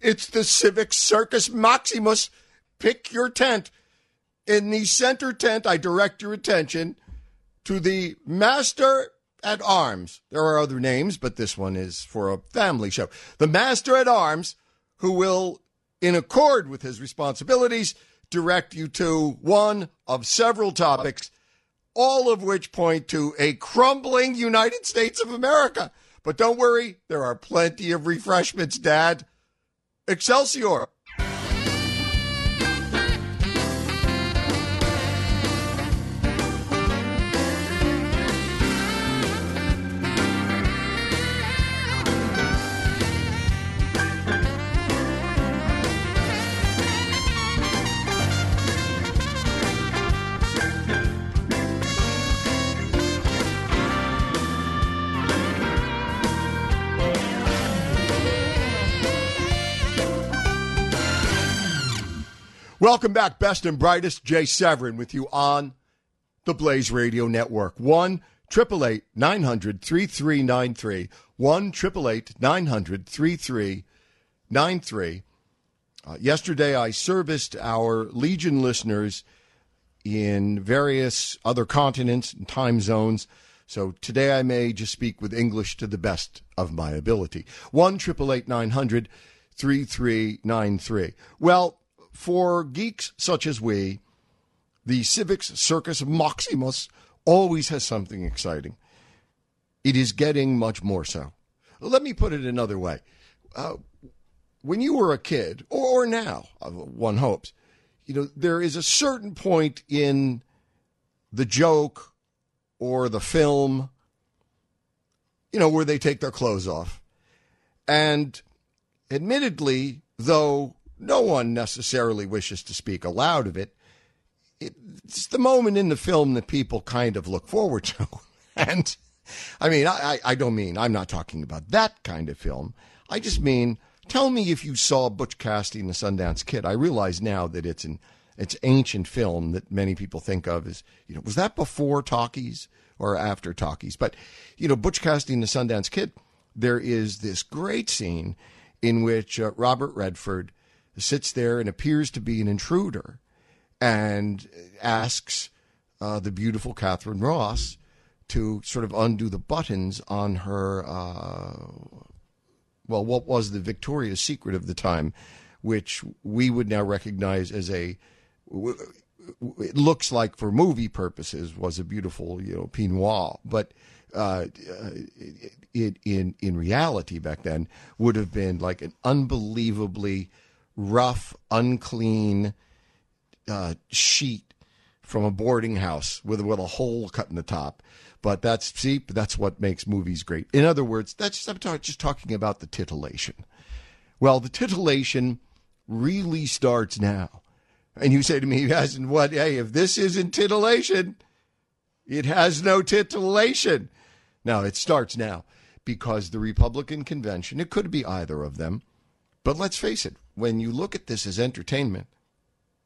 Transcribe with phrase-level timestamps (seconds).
[0.00, 2.30] it's the Civic Circus Maximus.
[2.78, 3.70] Pick your tent.
[4.46, 6.96] In the center tent, I direct your attention
[7.64, 9.10] to the Master
[9.42, 10.20] at Arms.
[10.30, 13.08] There are other names, but this one is for a family show.
[13.38, 14.56] The Master at Arms,
[14.96, 15.60] who will,
[16.00, 17.94] in accord with his responsibilities,
[18.30, 21.30] direct you to one of several topics,
[21.94, 25.90] all of which point to a crumbling United States of America.
[26.22, 29.24] But don't worry, there are plenty of refreshments, Dad.
[30.08, 30.88] Excelsior!
[62.88, 64.24] Welcome back, best and brightest.
[64.24, 65.74] Jay Severin with you on
[66.46, 67.78] the Blaze Radio Network.
[67.78, 71.10] 1 888 900 3393.
[71.36, 75.22] 1 888 900 3393.
[76.06, 79.22] Uh, yesterday, I serviced our Legion listeners
[80.02, 83.28] in various other continents and time zones.
[83.66, 87.44] So today I may just speak with English to the best of my ability.
[87.70, 89.10] 1 888 900
[89.58, 91.12] 3393.
[91.38, 91.78] Well,
[92.18, 94.00] for geeks such as we,
[94.84, 96.88] the Civics Circus Maximus
[97.24, 98.76] always has something exciting.
[99.84, 101.32] It is getting much more so.
[101.78, 102.98] Let me put it another way.
[103.54, 103.74] Uh,
[104.62, 107.52] when you were a kid, or, or now, one hopes,
[108.04, 110.42] you know, there is a certain point in
[111.32, 112.12] the joke
[112.80, 113.90] or the film,
[115.52, 117.00] you know, where they take their clothes off.
[117.86, 118.42] And
[119.08, 123.74] admittedly, though no one necessarily wishes to speak aloud of it.
[124.60, 128.08] It's the moment in the film that people kind of look forward to.
[128.56, 128.96] And
[129.60, 132.74] I mean, I, I don't mean, I'm not talking about that kind of film.
[133.08, 133.78] I just mean,
[134.08, 136.64] tell me if you saw Butch Cassidy and the Sundance Kid.
[136.64, 138.00] I realize now that it's an
[138.36, 142.68] it's ancient film that many people think of as, you know, was that before talkies
[142.98, 143.96] or after talkies?
[143.96, 144.14] But,
[144.56, 146.12] you know, Butch Cassidy and the Sundance Kid,
[146.54, 148.36] there is this great scene
[148.80, 150.52] in which uh, Robert Redford
[150.98, 153.18] sits there and appears to be an intruder
[153.80, 154.48] and
[154.82, 155.50] asks
[156.00, 157.76] uh, the beautiful Katharine Ross
[158.28, 161.70] to sort of undo the buttons on her, uh,
[162.86, 165.14] well, what was the Victoria's Secret of the time,
[165.62, 167.96] which we would now recognize as a,
[169.58, 173.72] it looks like for movie purposes was a beautiful, you know, peignoir, but
[174.14, 174.46] uh,
[175.74, 180.30] it, in in reality back then would have been like an unbelievably
[180.78, 182.54] rough, unclean
[183.50, 184.54] uh, sheet
[185.02, 187.82] from a boarding house with with a hole cut in the top.
[188.22, 190.46] But that's see, that's what makes movies great.
[190.54, 193.34] In other words, that's I'm talk, just talking about the titillation.
[194.20, 195.40] Well, the titillation
[195.86, 197.42] really starts now.
[198.00, 199.32] And you say to me, hasn't what?
[199.32, 201.16] Hey, if this isn't titillation,
[202.06, 203.88] it has no titillation.
[204.44, 205.44] Now it starts now
[205.84, 208.82] because the Republican convention, it could be either of them,
[209.48, 212.06] but let's face it, when you look at this as entertainment,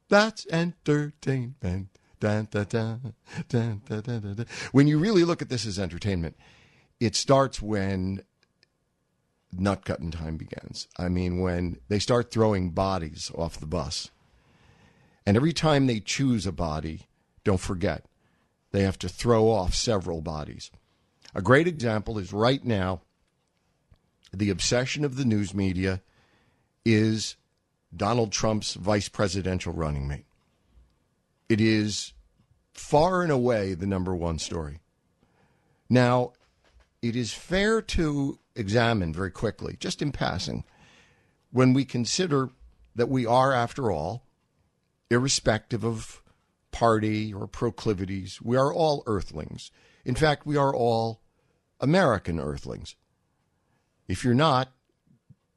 [0.07, 1.89] that's entertainment.
[2.21, 3.13] Dun, dun,
[3.49, 6.37] dun, when you really look at this as entertainment,
[7.01, 8.23] it starts when
[9.51, 10.87] nut cutting time begins.
[10.97, 14.09] I mean, when they start throwing bodies off the bus.
[15.25, 17.09] And every time they choose a body,
[17.43, 18.05] don't forget,
[18.71, 20.71] they have to throw off several bodies.
[21.35, 23.01] A great example is right now
[24.31, 26.01] the obsession of the news media
[26.85, 27.35] is
[27.95, 30.25] Donald Trump's vice presidential running mate.
[31.49, 32.13] It is
[32.73, 34.79] far and away the number one story.
[35.89, 36.33] Now,
[37.01, 40.63] it is fair to examine very quickly, just in passing,
[41.51, 42.49] when we consider
[42.95, 44.23] that we are, after all,
[45.09, 46.23] irrespective of
[46.71, 49.69] party or proclivities, we are all earthlings.
[50.05, 51.21] In fact, we are all
[51.79, 52.95] American earthlings.
[54.07, 54.71] If you're not,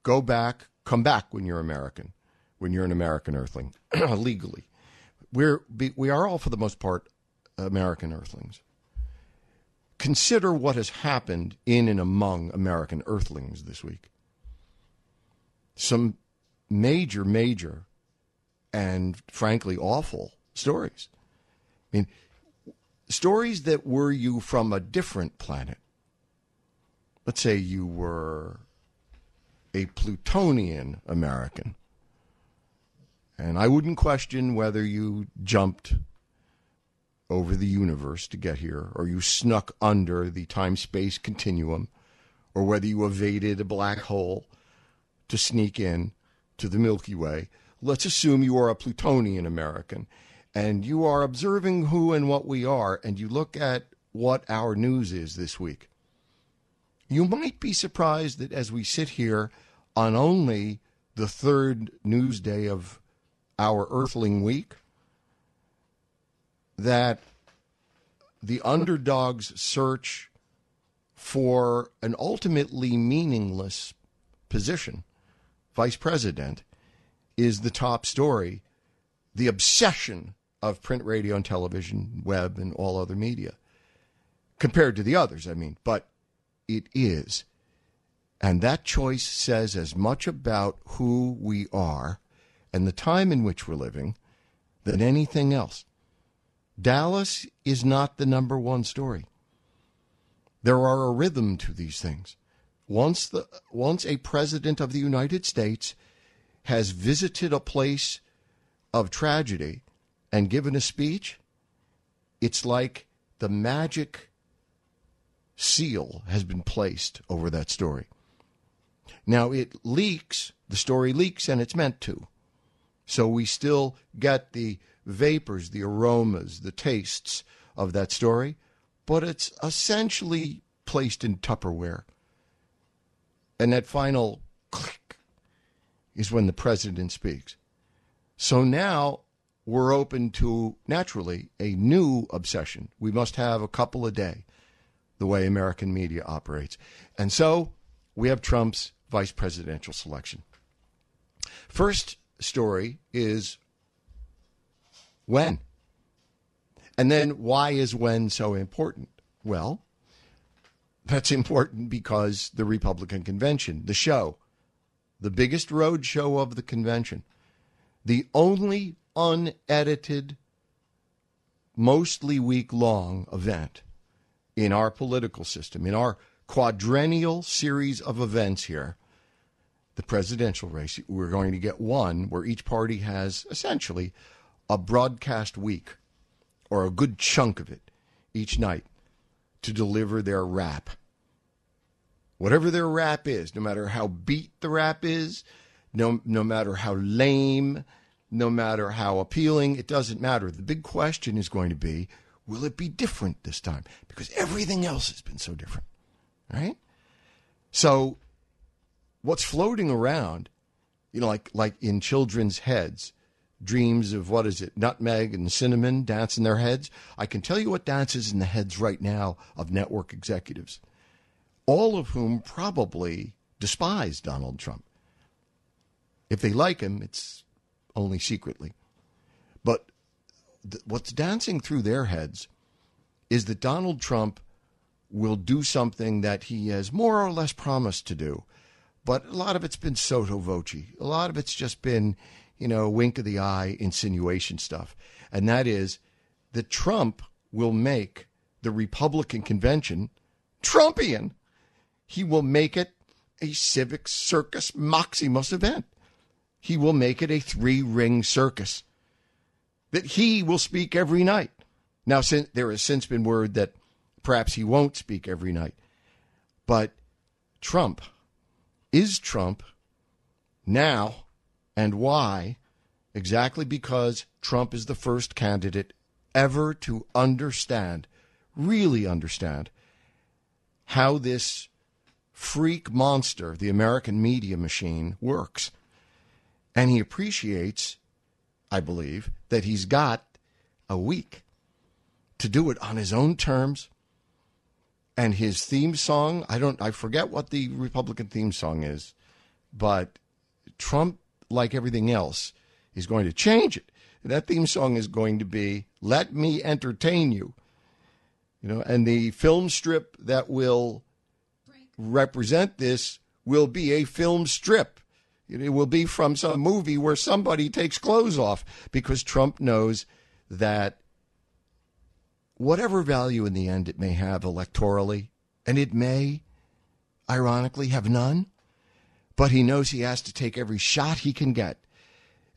[0.03, 2.15] go back come back when you're American,
[2.59, 3.75] when you're an American Earthling,
[4.09, 4.69] legally.
[5.33, 5.65] We're
[5.97, 7.09] we are all for the most part
[7.59, 8.63] American Earthlings.
[9.99, 14.11] Consider what has happened in and among American Earthlings this week.
[15.75, 16.17] Some
[16.71, 17.85] major, major,
[18.73, 21.09] and frankly awful stories.
[21.93, 22.07] I mean,
[23.09, 25.79] stories that were you from a different planet.
[27.27, 28.61] Let's say you were
[29.77, 31.75] a Plutonian American.
[33.39, 35.97] And I wouldn't question whether you jumped
[37.29, 41.89] over the universe to get here, or you snuck under the time space continuum,
[42.55, 44.47] or whether you evaded a black hole
[45.29, 46.13] to sneak in
[46.57, 47.51] to the Milky Way.
[47.83, 50.07] Let's assume you are a Plutonian American
[50.55, 54.75] and you are observing who and what we are, and you look at what our
[54.75, 55.91] news is this week.
[57.11, 59.51] You might be surprised that as we sit here
[59.97, 60.81] on only
[61.15, 63.01] the third news day of
[63.59, 64.75] our Earthling week,
[66.77, 67.21] that
[68.43, 70.31] the underdog's search
[71.15, 73.95] for an ultimately meaningless
[74.51, 75.05] position,
[75.75, 76.63] vice president,
[77.37, 78.63] is the top story.
[79.35, 83.55] The obsession of print, radio, and television, web, and all other media,
[84.59, 85.77] compared to the others, I mean.
[85.85, 86.09] But
[86.69, 87.45] it is.
[88.41, 92.21] And that choice says as much about who we are
[92.73, 94.17] and the time in which we're living
[94.85, 95.85] than anything else.
[96.81, 99.25] Dallas is not the number one story.
[100.63, 102.37] There are a rhythm to these things.
[102.87, 105.95] Once the once a president of the United States
[106.65, 108.21] has visited a place
[108.93, 109.83] of tragedy
[110.31, 111.41] and given a speech,
[112.41, 113.07] it's like
[113.39, 114.31] the magic
[115.57, 118.07] seal has been placed over that story.
[119.27, 122.27] Now it leaks, the story leaks, and it's meant to.
[123.07, 127.45] So we still get the vapors, the aromas, the tastes
[127.77, 128.57] of that story,
[129.07, 132.03] but it's essentially placed in Tupperware.
[133.59, 135.19] And that final click
[136.15, 137.57] is when the president speaks.
[138.37, 139.21] So now
[139.65, 142.89] we're open to, naturally, a new obsession.
[142.99, 144.45] We must have a couple a day,
[145.19, 146.77] the way American media operates.
[147.19, 147.73] And so
[148.15, 150.43] we have Trump's vice presidential selection.
[151.69, 153.59] First story is
[155.27, 155.61] when?
[156.99, 159.09] And then why is when so important?
[159.45, 159.83] Well,
[161.05, 164.39] that's important because the Republican convention, the show,
[165.21, 167.23] the biggest road show of the convention,
[168.05, 170.37] the only unedited,
[171.77, 173.83] mostly week long event
[174.57, 176.17] in our political system, in our
[176.47, 178.97] quadrennial series of events here,
[179.97, 184.13] the presidential race, we're going to get one where each party has essentially
[184.69, 185.97] a broadcast week
[186.71, 187.91] or a good chunk of it
[188.35, 188.85] each night
[189.63, 190.91] to deliver their rap.
[192.39, 195.43] Whatever their rap is, no matter how beat the rap is,
[195.93, 197.85] no, no matter how lame,
[198.31, 200.51] no matter how appealing, it doesn't matter.
[200.51, 202.09] The big question is going to be
[202.47, 203.85] will it be different this time?
[204.07, 205.87] Because everything else has been so different,
[206.53, 206.77] right?
[207.71, 208.19] So,
[209.23, 210.49] what's floating around,
[211.13, 213.13] you know, like, like in children's heads,
[213.63, 216.91] dreams of what is it, nutmeg and cinnamon dance in their heads.
[217.17, 220.81] I can tell you what dances in the heads right now of network executives,
[221.67, 224.85] all of whom probably despise Donald Trump.
[226.29, 227.45] If they like him, it's
[227.95, 228.73] only secretly.
[229.65, 229.87] But
[230.69, 232.49] th- what's dancing through their heads
[233.31, 234.41] is that Donald Trump
[235.11, 238.45] will do something that he has more or less promised to do.
[239.05, 240.75] But a lot of it's been sotto voce.
[241.01, 242.17] A lot of it's just been,
[242.59, 244.97] you know, wink of the eye insinuation stuff.
[245.31, 245.99] And that is
[246.53, 247.23] that Trump
[247.53, 248.27] will make
[248.63, 250.11] the Republican convention
[250.63, 251.33] Trumpian.
[252.07, 252.93] He will make it
[253.41, 255.85] a civic circus Maximus event
[256.67, 258.83] he will make it a three ring circus.
[259.93, 261.53] That he will speak every night.
[262.05, 263.73] Now, since there has since been word that
[264.27, 265.77] perhaps he won't speak every night.
[266.67, 266.91] But
[267.61, 268.01] Trump,
[268.91, 269.63] is Trump
[270.67, 271.27] now
[271.77, 272.57] and why?
[273.15, 275.93] Exactly because Trump is the first candidate
[276.35, 278.09] ever to understand,
[278.57, 279.71] really understand,
[280.87, 281.69] how this
[282.33, 285.71] freak monster, the American media machine, works.
[286.75, 287.97] And he appreciates,
[288.73, 290.25] I believe, that he's got
[290.89, 291.45] a week
[292.39, 293.89] to do it on his own terms.
[295.17, 299.15] And his theme song, I don't I forget what the Republican theme song is,
[299.73, 300.19] but
[300.79, 301.19] Trump,
[301.49, 302.53] like everything else,
[302.95, 303.91] is going to change it.
[304.25, 307.55] That theme song is going to be "Let Me Entertain You."
[308.63, 311.05] You know, and the film strip that will
[311.97, 315.01] represent this will be a film strip.
[315.49, 320.05] It will be from some movie where somebody takes clothes off because Trump knows
[320.51, 320.99] that
[322.57, 325.29] whatever value in the end it may have electorally,
[325.67, 326.43] and it may,
[327.29, 328.47] ironically, have none,
[329.37, 331.79] but he knows he has to take every shot he can get.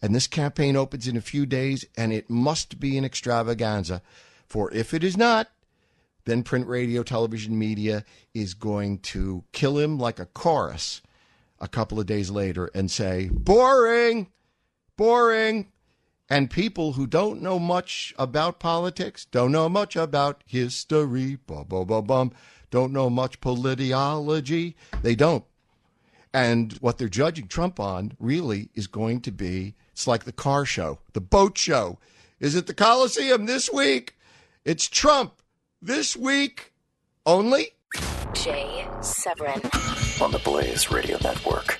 [0.02, 4.02] And this campaign opens in a few days, and it must be an extravaganza.
[4.46, 5.50] For if it is not,
[6.26, 11.02] then print, radio, television, media is going to kill him like a chorus
[11.60, 14.28] a couple of days later and say, boring,
[14.96, 15.68] boring.
[16.30, 21.88] And people who don't know much about politics, don't know much about history, bum, bum,
[21.88, 22.32] bum, bum,
[22.70, 25.44] don't know much politology, they don't.
[26.32, 30.64] And what they're judging Trump on really is going to be it's like the car
[30.66, 32.00] show, the boat show.
[32.40, 34.16] Is it the Coliseum this week?
[34.64, 35.42] It's Trump
[35.82, 36.72] this week
[37.26, 37.72] only.
[38.34, 39.62] Jay Severin
[40.22, 41.80] on the Blaze Radio Network.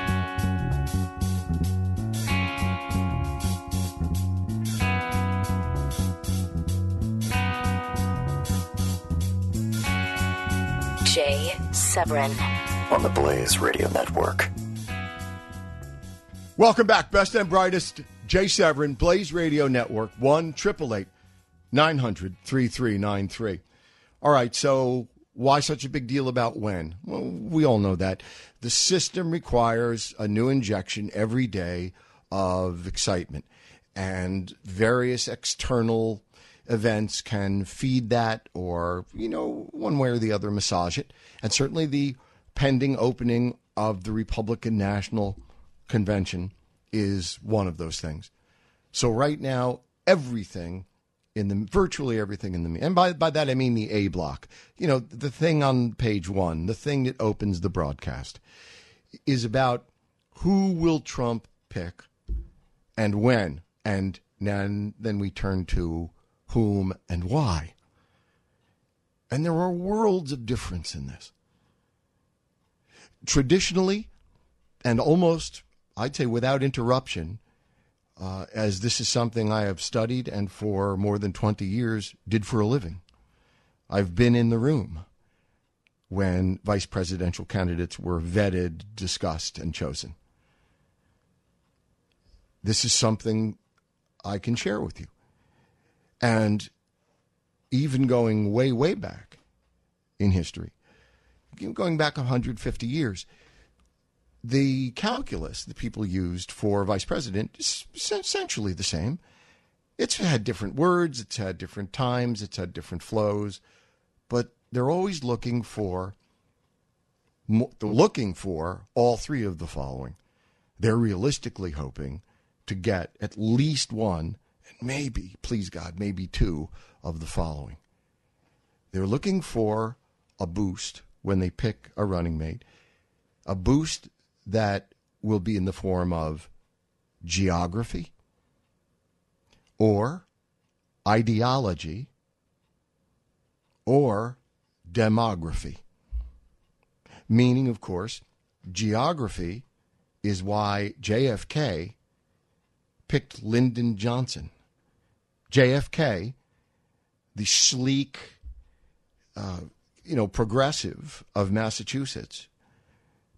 [11.91, 12.31] Severin
[12.89, 14.49] on the Blaze Radio Network.
[16.55, 17.99] Welcome back, best and brightest.
[18.27, 20.53] Jay Severin, Blaze Radio Network, 1
[21.73, 23.59] 900 3393.
[24.21, 26.95] All right, so why such a big deal about when?
[27.03, 28.23] Well, we all know that.
[28.61, 31.91] The system requires a new injection every day
[32.31, 33.43] of excitement,
[33.97, 36.23] and various external
[36.71, 41.11] events can feed that or, you know, one way or the other massage it.
[41.43, 42.15] And certainly the
[42.55, 45.37] pending opening of the Republican National
[45.87, 46.53] Convention
[46.91, 48.31] is one of those things.
[48.91, 50.85] So right now, everything
[51.33, 54.47] in the virtually everything in the and by by that I mean the A block.
[54.77, 58.39] You know, the thing on page 1, the thing that opens the broadcast
[59.25, 59.85] is about
[60.39, 62.03] who will Trump pick
[62.97, 63.61] and when.
[63.85, 66.09] And then then we turn to
[66.51, 67.73] whom, and why.
[69.29, 71.31] And there are worlds of difference in this.
[73.25, 74.09] Traditionally,
[74.83, 75.63] and almost,
[75.95, 77.39] I'd say without interruption,
[78.19, 82.45] uh, as this is something I have studied and for more than 20 years did
[82.45, 83.01] for a living.
[83.89, 85.05] I've been in the room
[86.09, 90.15] when vice presidential candidates were vetted, discussed, and chosen.
[92.63, 93.57] This is something
[94.23, 95.07] I can share with you.
[96.21, 96.69] And
[97.71, 99.37] even going way, way back
[100.19, 100.71] in history,
[101.73, 103.25] going back 150 years,
[104.43, 109.19] the calculus that people used for vice president is essentially the same.
[109.97, 113.61] It's had different words, it's had different times, it's had different flows,
[114.29, 116.15] but they're always looking for
[117.81, 120.15] looking for all three of the following.
[120.79, 122.21] They're realistically hoping
[122.65, 124.37] to get at least one
[124.81, 126.69] maybe, please God, maybe two
[127.03, 127.77] of the following.
[128.91, 129.97] They're looking for
[130.39, 132.63] a boost when they pick a running mate,
[133.45, 134.09] a boost
[134.45, 136.49] that will be in the form of
[137.23, 138.11] geography
[139.77, 140.25] or
[141.07, 142.09] ideology
[143.85, 144.37] or
[144.91, 145.77] demography.
[147.29, 148.21] Meaning, of course,
[148.71, 149.63] geography
[150.23, 151.93] is why JFK
[153.07, 154.49] picked Lyndon Johnson
[155.51, 156.33] JFK,
[157.35, 158.17] the sleek,
[159.35, 159.59] uh,
[160.03, 162.47] you know, progressive of Massachusetts,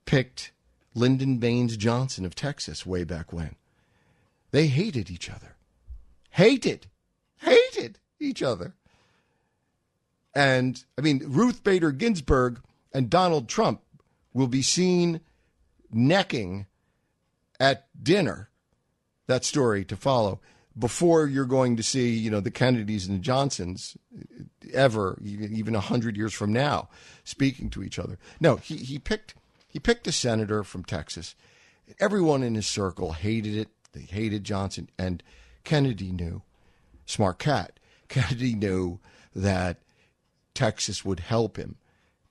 [0.06, 0.52] picked
[0.94, 3.56] Lyndon Baines Johnson of Texas way back when.
[4.52, 5.56] They hated each other.
[6.32, 6.88] Hated.
[7.38, 8.76] Hated each other.
[10.36, 12.62] And I mean, Ruth Bader Ginsburg
[12.94, 13.82] and Donald Trump
[14.34, 15.22] will be seen
[15.92, 16.68] necking
[17.60, 18.50] at dinner.
[19.28, 20.42] That story to follow
[20.78, 23.96] before you're going to see, you know, the Kennedys and the Johnsons
[24.74, 26.90] ever, even a hundred years from now,
[27.24, 28.18] speaking to each other.
[28.40, 29.36] No, he, he picked
[29.68, 31.36] he picked a senator from Texas.
[32.00, 33.70] Everyone in his circle hated it.
[33.94, 35.24] They hated Johnson, and
[35.64, 36.42] Kennedy knew,
[37.06, 37.80] smart cat.
[38.08, 39.00] Kennedy knew
[39.36, 39.78] that
[40.54, 41.78] Texas would help him.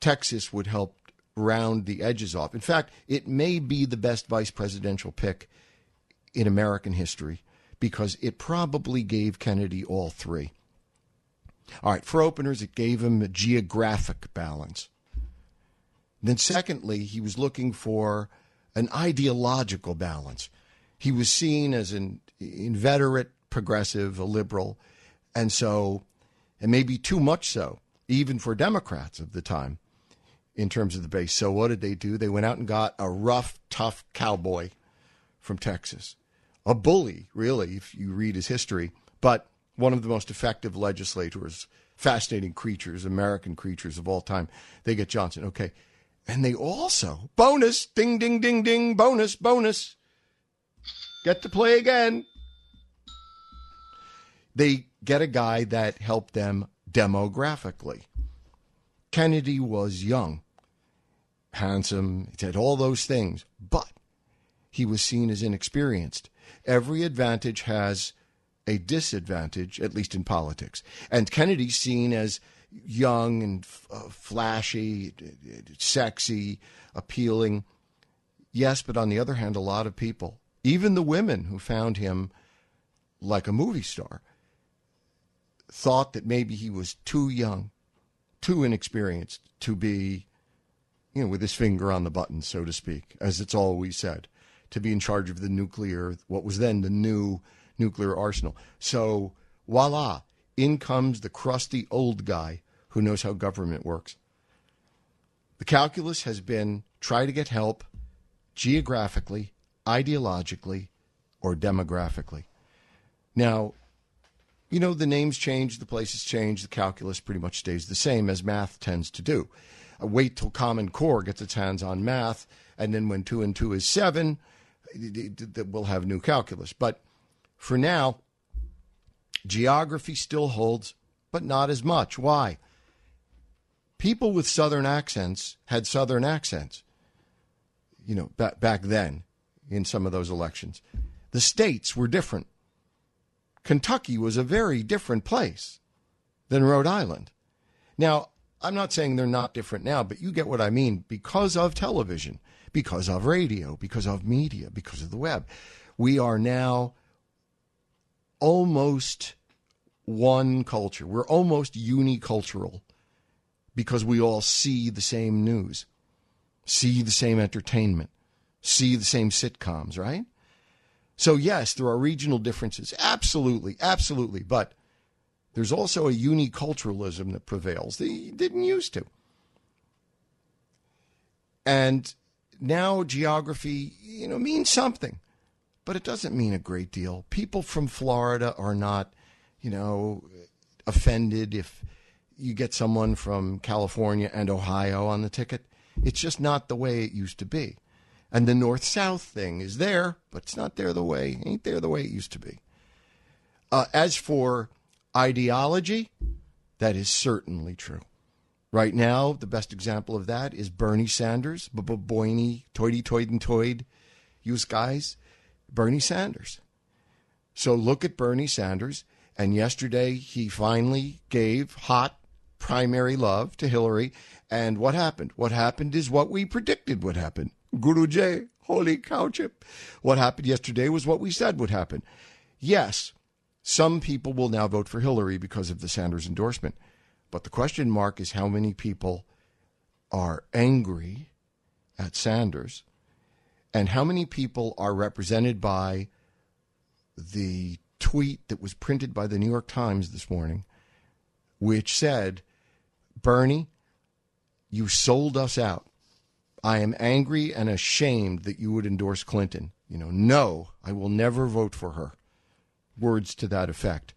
[0.01, 0.97] Texas would help
[1.37, 2.55] round the edges off.
[2.55, 5.49] In fact, it may be the best vice presidential pick
[6.35, 7.43] in American history
[7.83, 10.53] because it probably gave Kennedy all three.
[11.83, 14.89] All right, for openers, it gave him a geographic balance.
[16.23, 18.29] Then, secondly, he was looking for
[18.77, 20.49] an ideological balance.
[20.97, 24.79] He was seen as an inveterate progressive, a liberal,
[25.35, 26.05] and so,
[26.61, 29.79] and maybe too much so, even for Democrats of the time
[30.55, 31.33] in terms of the base.
[31.33, 32.17] So, what did they do?
[32.17, 34.71] They went out and got a rough, tough cowboy
[35.41, 36.15] from Texas,
[36.65, 41.67] a bully, really, if you read his history, but one of the most effective legislators,
[41.97, 44.49] fascinating creatures, American creatures of all time.
[44.85, 45.45] They get Johnson.
[45.45, 45.73] Okay.
[46.27, 49.97] And they also, bonus, ding, ding, ding, ding, bonus, bonus,
[51.25, 52.25] get to play again.
[54.55, 58.03] They get a guy that helped them demographically.
[59.11, 60.43] Kennedy was young,
[61.55, 63.93] handsome, he had all those things, but
[64.71, 66.31] he was seen as inexperienced.
[66.65, 68.13] Every advantage has
[68.67, 70.83] a disadvantage, at least in politics.
[71.11, 75.15] And Kennedy's seen as young and uh, flashy,
[75.79, 76.61] sexy,
[76.95, 77.65] appealing.
[78.53, 81.97] Yes, but on the other hand, a lot of people, even the women who found
[81.97, 82.31] him
[83.21, 84.23] like a movie star,
[85.71, 87.71] thought that maybe he was too young,
[88.41, 90.27] too inexperienced to be,
[91.15, 94.29] you know, with his finger on the button, so to speak, as it's always said,
[94.73, 97.41] to be in charge of the nuclear, what was then the new
[97.79, 98.57] nuclear arsenal.
[98.79, 99.33] So,
[99.69, 100.23] voila,
[100.57, 104.17] in comes the crusty old guy who knows how government works.
[105.59, 107.85] The calculus has been try to get help
[108.55, 109.53] geographically,
[109.87, 110.89] ideologically,
[111.41, 112.45] or demographically.
[113.35, 113.75] Now,
[114.71, 118.31] you know, the names change, the places change, the calculus pretty much stays the same
[118.31, 119.49] as math tends to do.
[120.03, 122.47] Uh, wait till Common Core gets its hands on math,
[122.79, 124.39] and then when two and two is seven,
[125.67, 126.73] we'll have new calculus.
[126.73, 127.01] But
[127.57, 128.19] for now,
[129.47, 130.95] geography still holds,
[131.31, 132.19] but not as much.
[132.19, 132.59] Why?
[133.99, 136.83] People with Southern accents had Southern accents,
[138.05, 139.23] you know, back, back then
[139.71, 140.83] in some of those elections.
[141.31, 142.47] The states were different.
[143.65, 145.81] Kentucky was a very different place
[146.49, 147.31] than Rhode Island.
[147.97, 151.57] Now, I'm not saying they're not different now, but you get what I mean because
[151.57, 152.41] of television,
[152.73, 155.47] because of radio, because of media, because of the web.
[155.97, 156.95] We are now
[158.41, 159.35] almost
[160.05, 161.07] one culture.
[161.07, 162.81] We're almost unicultural
[163.75, 165.87] because we all see the same news,
[166.67, 168.11] see the same entertainment,
[168.61, 170.25] see the same sitcoms, right?
[171.17, 172.95] So, yes, there are regional differences.
[172.99, 174.43] Absolutely, absolutely.
[174.43, 174.73] But
[175.55, 179.05] there's also a uniculturalism that prevails that didn't used to.
[181.65, 182.13] And
[182.63, 185.19] now geography, you know, means something,
[185.85, 187.27] but it doesn't mean a great deal.
[187.31, 189.13] People from Florida are not,
[189.61, 190.25] you know,
[190.87, 191.85] offended if
[192.37, 195.67] you get someone from California and Ohio on the ticket.
[196.03, 197.77] It's just not the way it used to be.
[198.31, 201.81] And the north south thing is there, but it's not there the way, ain't there
[201.81, 202.61] the way it used to be.
[203.71, 204.71] Uh, as for
[205.17, 206.11] ideology,
[206.79, 208.01] that is certainly true.
[208.73, 213.85] Right now, the best example of that is Bernie Sanders, Boiny, Toity Toid and Toid,
[214.43, 215.19] use guys,
[215.71, 216.59] Bernie Sanders.
[217.53, 219.05] So look at Bernie Sanders,
[219.37, 222.19] and yesterday he finally gave hot
[222.59, 224.15] primary love to Hillary.
[224.51, 225.33] And what happened?
[225.37, 227.51] What happened is what we predicted would happen.
[227.79, 229.67] Guru J, holy cow chip.
[230.01, 232.03] What happened yesterday was what we said would happen.
[232.59, 233.13] Yes,
[233.63, 236.75] some people will now vote for Hillary because of the Sanders endorsement.
[237.33, 239.25] But the question mark is how many people
[240.13, 241.31] are angry
[241.99, 242.85] at Sanders
[243.73, 246.09] and how many people are represented by
[247.17, 250.65] the tweet that was printed by the New York Times this morning,
[251.59, 252.43] which said,
[253.21, 253.69] Bernie,
[254.71, 255.87] you sold us out.
[256.63, 259.73] I am angry and ashamed that you would endorse Clinton.
[259.89, 262.13] You know, no, I will never vote for her.
[262.99, 264.13] Words to that effect.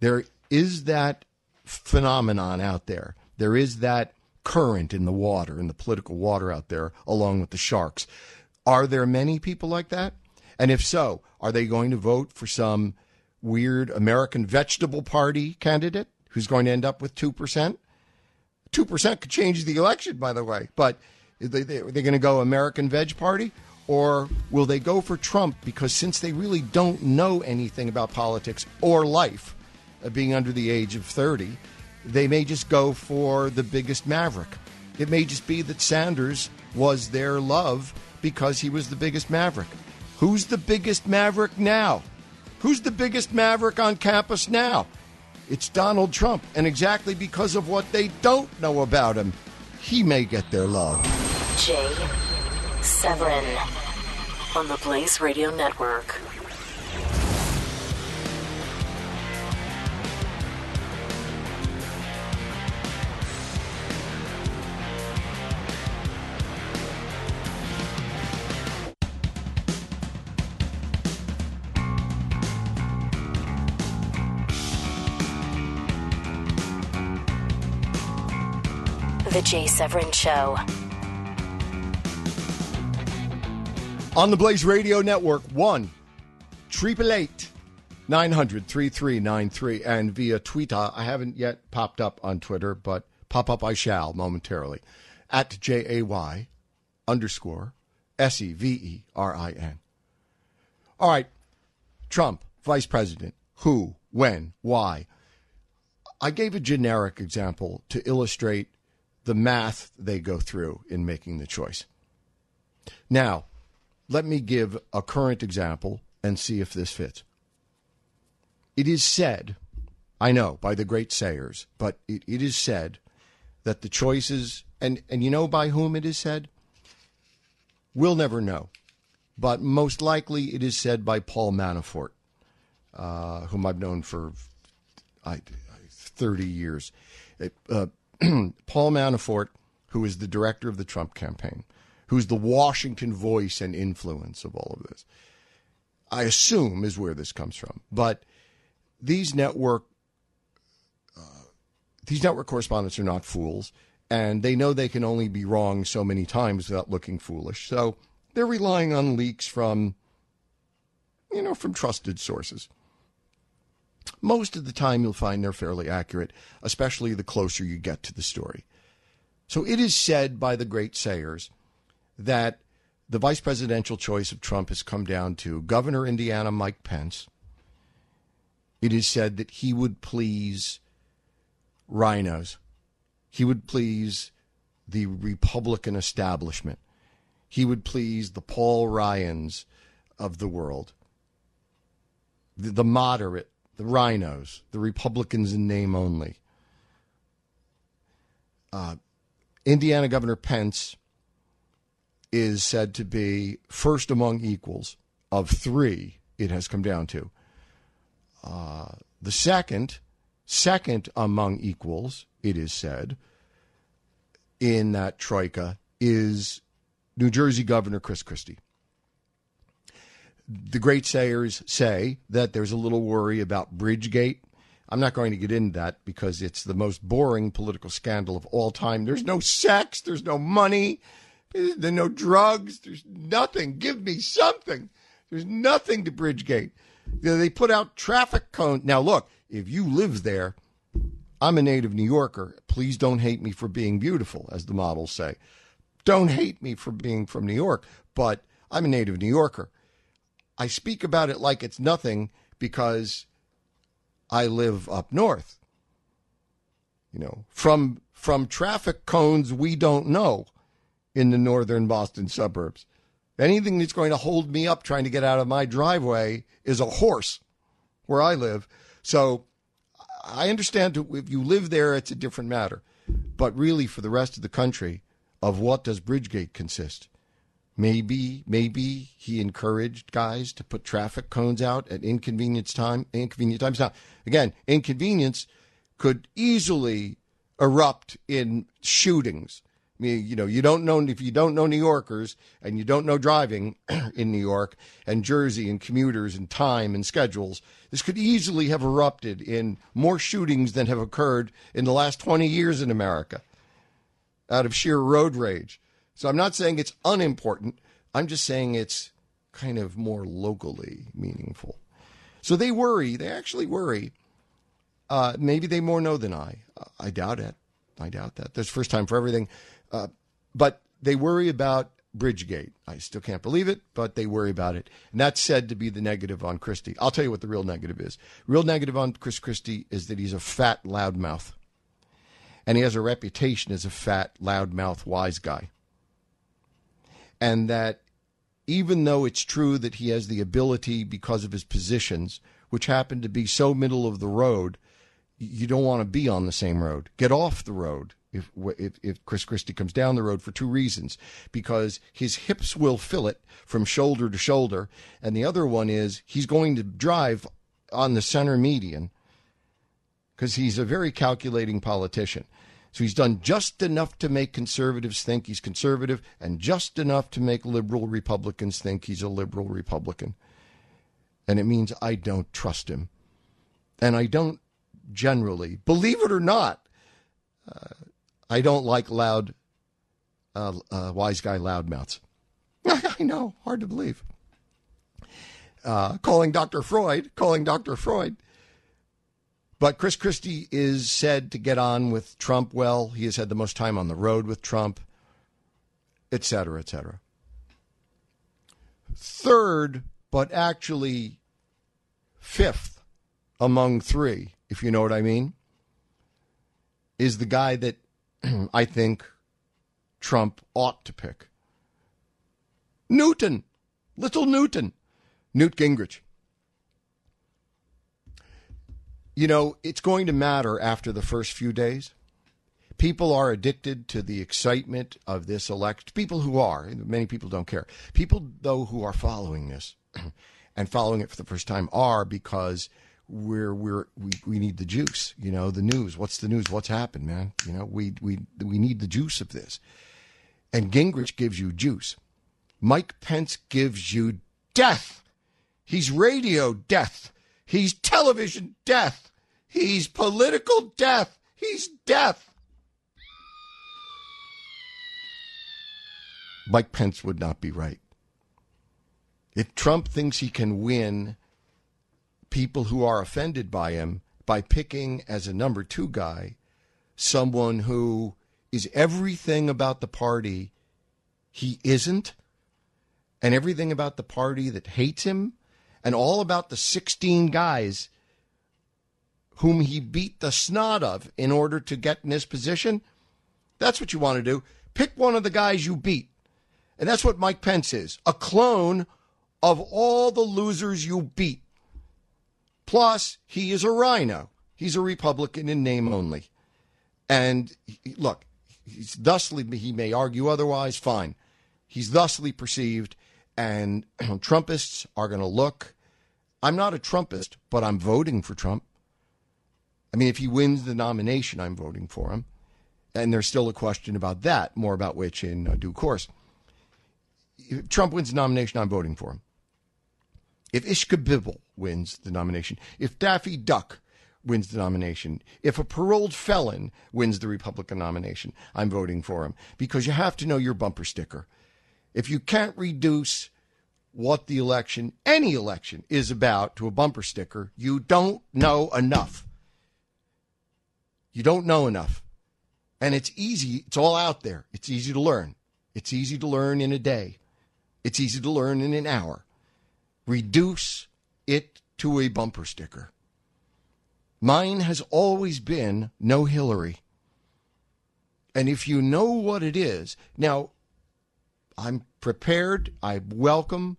[0.00, 1.24] There is that
[1.66, 3.14] phenomenon out there.
[3.36, 7.50] There is that current in the water, in the political water out there, along with
[7.50, 8.06] the sharks.
[8.64, 10.14] Are there many people like that?
[10.58, 12.94] And if so, are they going to vote for some
[13.46, 17.76] weird American Vegetable Party candidate who's going to end up with 2%.
[18.72, 20.68] 2% could change the election, by the way.
[20.76, 20.98] But
[21.38, 23.52] they, they, are they going to go American Veg Party?
[23.88, 25.56] Or will they go for Trump?
[25.64, 29.54] Because since they really don't know anything about politics or life,
[30.04, 31.56] Uh, being under the age of 30,
[32.04, 34.48] they may just go for the biggest maverick.
[34.98, 39.68] It may just be that Sanders was their love because he was the biggest maverick.
[40.18, 42.02] Who's the biggest maverick now?
[42.60, 44.86] Who's the biggest maverick on campus now?
[45.48, 46.42] It's Donald Trump.
[46.54, 49.32] And exactly because of what they don't know about him,
[49.80, 51.02] he may get their love.
[51.58, 51.94] Jay
[52.82, 53.44] Severin
[54.56, 56.20] on the Blaze Radio Network.
[79.36, 80.56] The Jay Severin Show.
[84.16, 85.90] On the Blaze Radio Network, 1
[86.70, 87.50] 888
[88.08, 90.90] 900 3393 and via Twitter.
[90.90, 94.80] I haven't yet popped up on Twitter, but pop up I shall momentarily.
[95.28, 96.48] At J A Y
[97.06, 97.74] underscore
[98.18, 99.80] S E V E R I N.
[100.98, 101.26] All right.
[102.08, 103.34] Trump, vice president.
[103.56, 105.06] Who, when, why?
[106.22, 108.68] I gave a generic example to illustrate
[109.26, 111.84] the math they go through in making the choice.
[113.10, 113.46] Now,
[114.08, 117.24] let me give a current example and see if this fits.
[118.76, 119.56] It is said,
[120.20, 122.98] I know, by the great sayers, but it, it is said
[123.64, 126.48] that the choices, and, and you know by whom it is said?
[127.94, 128.68] We'll never know.
[129.36, 132.10] But most likely it is said by Paul Manafort,
[132.94, 134.32] uh, whom I've known for
[135.24, 135.40] I,
[135.90, 136.92] 30 years.
[137.68, 137.86] Uh,
[138.66, 139.48] Paul Manafort,
[139.88, 141.64] who is the director of the Trump campaign,
[142.08, 145.04] who's the Washington voice and influence of all of this,
[146.10, 147.80] I assume is where this comes from.
[147.90, 148.22] But
[149.00, 149.84] these network
[151.16, 151.44] uh,
[152.06, 153.72] these network correspondents are not fools,
[154.10, 157.68] and they know they can only be wrong so many times without looking foolish.
[157.68, 157.96] So
[158.34, 159.94] they're relying on leaks from
[161.32, 162.68] you know from trusted sources.
[164.20, 168.14] Most of the time, you'll find they're fairly accurate, especially the closer you get to
[168.14, 168.64] the story.
[169.48, 171.50] So it is said by the great sayers
[172.18, 172.60] that
[173.08, 177.28] the vice presidential choice of Trump has come down to Governor Indiana Mike Pence.
[178.82, 180.80] It is said that he would please
[181.90, 182.56] RINOs.
[183.30, 184.32] He would please
[184.88, 186.78] the Republican establishment.
[187.48, 189.66] He would please the Paul Ryans
[190.18, 190.92] of the world,
[192.56, 196.36] the, the moderate the RINOs, the Republicans in name only.
[198.72, 198.96] Uh,
[199.64, 200.96] Indiana Governor Pence
[202.32, 204.96] is said to be first among equals
[205.30, 207.30] of three, it has come down to.
[208.44, 209.98] Uh, the second,
[210.44, 213.16] second among equals, it is said,
[214.60, 216.60] in that troika is
[217.16, 218.58] New Jersey Governor Chris Christie
[220.48, 224.40] the great sayers say that there's a little worry about Bridgegate.
[224.88, 228.46] I'm not going to get into that because it's the most boring political scandal of
[228.46, 229.04] all time.
[229.04, 231.00] There's no sex, there's no money,
[231.52, 233.78] there's no drugs, there's nothing.
[233.78, 234.88] Give me something.
[235.30, 236.70] There's nothing to Bridgegate.
[237.06, 238.84] They put out traffic cones.
[238.84, 240.54] Now, look, if you live there,
[241.40, 242.56] I'm a native New Yorker.
[242.68, 245.34] Please don't hate me for being beautiful, as the models say.
[246.04, 249.70] Don't hate me for being from New York, but I'm a native New Yorker.
[250.58, 253.26] I speak about it like it's nothing because
[254.30, 255.58] I live up north.
[257.12, 260.46] You know, from from traffic cones we don't know
[261.14, 262.86] in the northern Boston suburbs.
[263.38, 266.80] Anything that's going to hold me up trying to get out of my driveway is
[266.80, 267.40] a horse
[268.06, 268.66] where I live.
[269.02, 269.44] So
[270.24, 272.82] I understand if you live there, it's a different matter.
[273.08, 275.02] But really, for the rest of the country,
[275.42, 277.08] of what does Bridgegate consist?
[277.76, 283.78] Maybe, maybe he encouraged guys to put traffic cones out at inconvenience time, inconvenient times.
[283.78, 283.92] Now,
[284.26, 285.46] again, inconvenience
[285.98, 287.18] could easily
[287.60, 289.62] erupt in shootings.
[289.98, 292.84] I mean, you know, you don't know if you don't know New Yorkers and you
[292.84, 293.76] don't know driving
[294.14, 297.62] in New York and Jersey and commuters and time and schedules.
[297.90, 302.46] This could easily have erupted in more shootings than have occurred in the last 20
[302.46, 303.42] years in America
[304.50, 305.80] out of sheer road rage.
[306.16, 307.78] So I'm not saying it's unimportant.
[308.14, 309.12] I'm just saying it's
[309.52, 311.78] kind of more locally meaningful.
[312.42, 313.16] So they worry.
[313.16, 314.12] They actually worry.
[315.08, 316.62] Uh, maybe they more know than I.
[316.98, 317.54] I doubt it.
[318.00, 318.54] I doubt that.
[318.54, 319.48] There's first time for everything.
[319.92, 320.08] Uh,
[320.54, 322.72] but they worry about Bridgegate.
[322.86, 324.88] I still can't believe it, but they worry about it.
[325.12, 326.96] And that's said to be the negative on Christie.
[326.98, 328.16] I'll tell you what the real negative is.
[328.46, 331.52] Real negative on Chris Christie is that he's a fat loudmouth.
[332.66, 335.68] And he has a reputation as a fat, loudmouth, wise guy.
[337.40, 338.00] And that
[338.66, 343.20] even though it's true that he has the ability because of his positions, which happen
[343.22, 344.78] to be so middle of the road,
[345.38, 347.10] you don't want to be on the same road.
[347.16, 350.66] Get off the road if, if, if Chris Christie comes down the road for two
[350.66, 351.18] reasons.
[351.52, 354.88] Because his hips will fill it from shoulder to shoulder.
[355.22, 357.46] And the other one is he's going to drive
[357.92, 359.10] on the center median
[360.34, 362.44] because he's a very calculating politician.
[362.96, 367.42] So he's done just enough to make conservatives think he's conservative and just enough to
[367.42, 370.34] make liberal Republicans think he's a liberal Republican.
[371.46, 373.10] And it means I don't trust him.
[373.98, 374.60] And I don't
[375.12, 376.86] generally, believe it or not,
[377.70, 378.06] uh,
[378.48, 379.52] I don't like loud,
[380.54, 382.20] uh, uh, wise guy loudmouths.
[382.86, 384.24] I know, hard to believe.
[385.84, 386.80] Uh, calling Dr.
[386.80, 387.94] Freud, calling Dr.
[387.94, 388.36] Freud.
[389.78, 393.08] But Chris Christie is said to get on with Trump well.
[393.08, 395.00] He has had the most time on the road with Trump,
[396.32, 397.20] et cetera, et cetera.
[399.14, 401.38] Third, but actually
[402.38, 403.02] fifth
[403.60, 405.52] among three, if you know what I mean,
[407.18, 407.96] is the guy that
[408.74, 409.24] I think
[410.20, 411.48] Trump ought to pick.
[413.08, 413.64] Newton,
[414.16, 414.92] little Newton,
[415.54, 416.20] Newt Gingrich.
[419.36, 422.12] You know, it's going to matter after the first few days.
[422.96, 426.08] People are addicted to the excitement of this election.
[426.14, 427.86] People who are, many people don't care.
[428.14, 429.94] People, though, who are following this
[430.76, 432.88] and following it for the first time are because
[433.28, 436.86] we're we're we, we need the juice you know the news what's the news what's
[436.86, 439.80] happened man you know we we we need the juice of this
[440.72, 442.14] and gingrich gives you juice
[442.80, 444.38] mike pence gives you
[444.74, 445.24] death
[445.84, 447.32] he's radio death
[447.66, 449.30] he's television death.
[449.68, 451.38] He's political death.
[451.54, 452.50] He's death.
[456.68, 458.00] Mike pence would not be right.
[459.54, 461.36] If trump thinks he can win
[462.50, 466.56] people who are offended by him by picking as a number two guy
[467.16, 468.34] someone who
[468.70, 470.72] is everything about the party
[471.50, 472.34] he isn't,
[473.40, 475.54] and everything about the party that hates him,
[476.06, 478.10] and all about the 16 guys
[479.56, 483.02] whom he beat the snot of in order to get in this position.
[483.80, 484.62] That's what you want to do.
[484.94, 486.28] Pick one of the guys you beat.
[486.96, 489.08] And that's what Mike Pence is a clone
[489.64, 491.62] of all the losers you beat.
[492.86, 494.48] Plus, he is a RINO.
[494.76, 496.44] He's a Republican in name only.
[497.28, 497.76] And
[498.16, 498.44] look,
[498.84, 501.34] he's thusly, he may argue otherwise, fine.
[501.84, 503.16] He's thusly perceived,
[503.56, 505.94] and Trumpists are going to look.
[506.66, 508.82] I'm not a Trumpist, but I'm voting for Trump.
[510.12, 512.44] I mean, if he wins the nomination, I'm voting for him.
[513.14, 516.26] And there's still a question about that, more about which in uh, due course.
[517.56, 519.42] If Trump wins the nomination, I'm voting for him.
[520.72, 524.00] If Ishkabibble wins the nomination, if Daffy Duck
[524.44, 529.54] wins the nomination, if a paroled felon wins the Republican nomination, I'm voting for him
[529.78, 531.46] because you have to know your bumper sticker.
[532.12, 533.50] If you can't reduce
[534.16, 539.46] what the election, any election, is about to a bumper sticker, you don't know enough.
[541.32, 542.22] You don't know enough.
[543.00, 544.66] And it's easy, it's all out there.
[544.72, 545.54] It's easy to learn.
[545.94, 547.38] It's easy to learn in a day.
[548.04, 549.46] It's easy to learn in an hour
[550.26, 551.06] reduce
[551.46, 553.12] it to a bumper sticker.
[554.40, 556.98] Mine has always been no Hillary.
[558.54, 560.70] And if you know what it is, now
[561.78, 563.96] I'm prepared, I welcome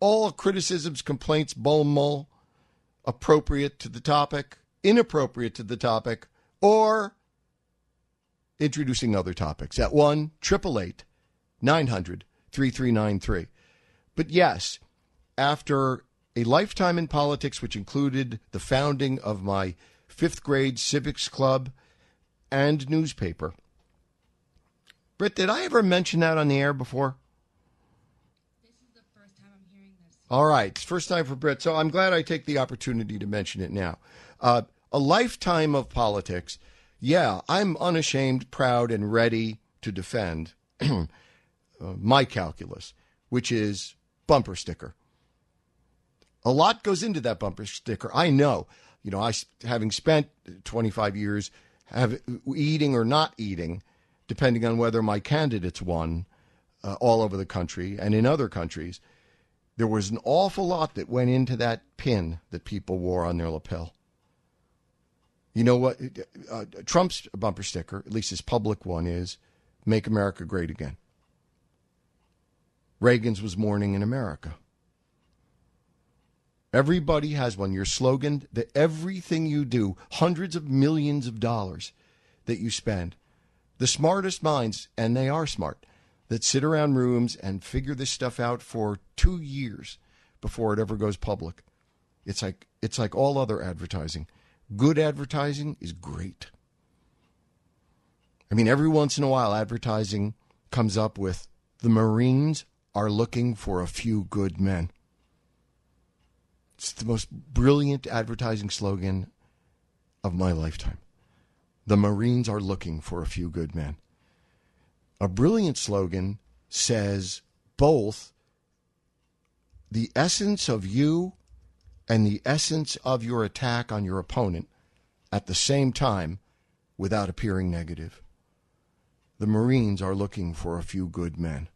[0.00, 2.26] all criticisms, complaints, bon mot,
[3.04, 6.26] appropriate to the topic, inappropriate to the topic,
[6.60, 7.16] or
[8.58, 11.04] introducing other topics at 1 888
[11.60, 13.46] 900 3393.
[14.14, 14.78] But yes,
[15.36, 16.04] after
[16.34, 19.74] a lifetime in politics, which included the founding of my
[20.06, 21.70] fifth grade civics club
[22.50, 23.54] and newspaper.
[25.18, 27.16] Britt, did I ever mention that on the air before?
[28.62, 30.15] This is the first time I'm hearing this.
[30.28, 33.62] All right, first time for Britt, so I'm glad I take the opportunity to mention
[33.62, 33.98] it now.
[34.40, 36.58] Uh, a lifetime of politics.
[36.98, 41.06] Yeah, I'm unashamed, proud, and ready to defend uh,
[41.78, 42.92] my calculus,
[43.28, 43.94] which is
[44.26, 44.96] bumper sticker
[46.44, 48.10] A lot goes into that bumper sticker.
[48.12, 48.66] I know.
[49.04, 50.28] You know, I having spent
[50.64, 51.52] 25 years
[51.86, 52.20] have,
[52.56, 53.84] eating or not eating,
[54.26, 56.26] depending on whether my candidates won
[56.82, 59.00] uh, all over the country and in other countries,
[59.76, 63.50] there was an awful lot that went into that pin that people wore on their
[63.50, 63.94] lapel.
[65.54, 65.98] You know what?
[66.50, 69.38] Uh, Trump's bumper sticker, at least his public one, is
[69.84, 70.96] Make America Great Again.
[73.00, 74.56] Reagan's was Morning in America.
[76.72, 77.72] Everybody has one.
[77.72, 81.92] Your slogan, that everything you do, hundreds of millions of dollars
[82.44, 83.16] that you spend,
[83.78, 85.86] the smartest minds, and they are smart,
[86.28, 89.98] that sit around rooms and figure this stuff out for two years
[90.40, 91.62] before it ever goes public.
[92.24, 94.26] It's like it's like all other advertising.
[94.76, 96.50] Good advertising is great.
[98.50, 100.34] I mean, every once in a while, advertising
[100.70, 104.90] comes up with the Marines are looking for a few good men.
[106.76, 109.30] It's the most brilliant advertising slogan
[110.22, 110.98] of my lifetime.
[111.86, 113.96] The Marines are looking for a few good men.
[115.20, 117.42] A brilliant slogan says
[117.76, 118.32] both
[119.90, 121.32] the essence of you
[122.08, 124.68] and the essence of your attack on your opponent
[125.32, 126.38] at the same time
[126.98, 128.22] without appearing negative.
[129.38, 131.68] The Marines are looking for a few good men.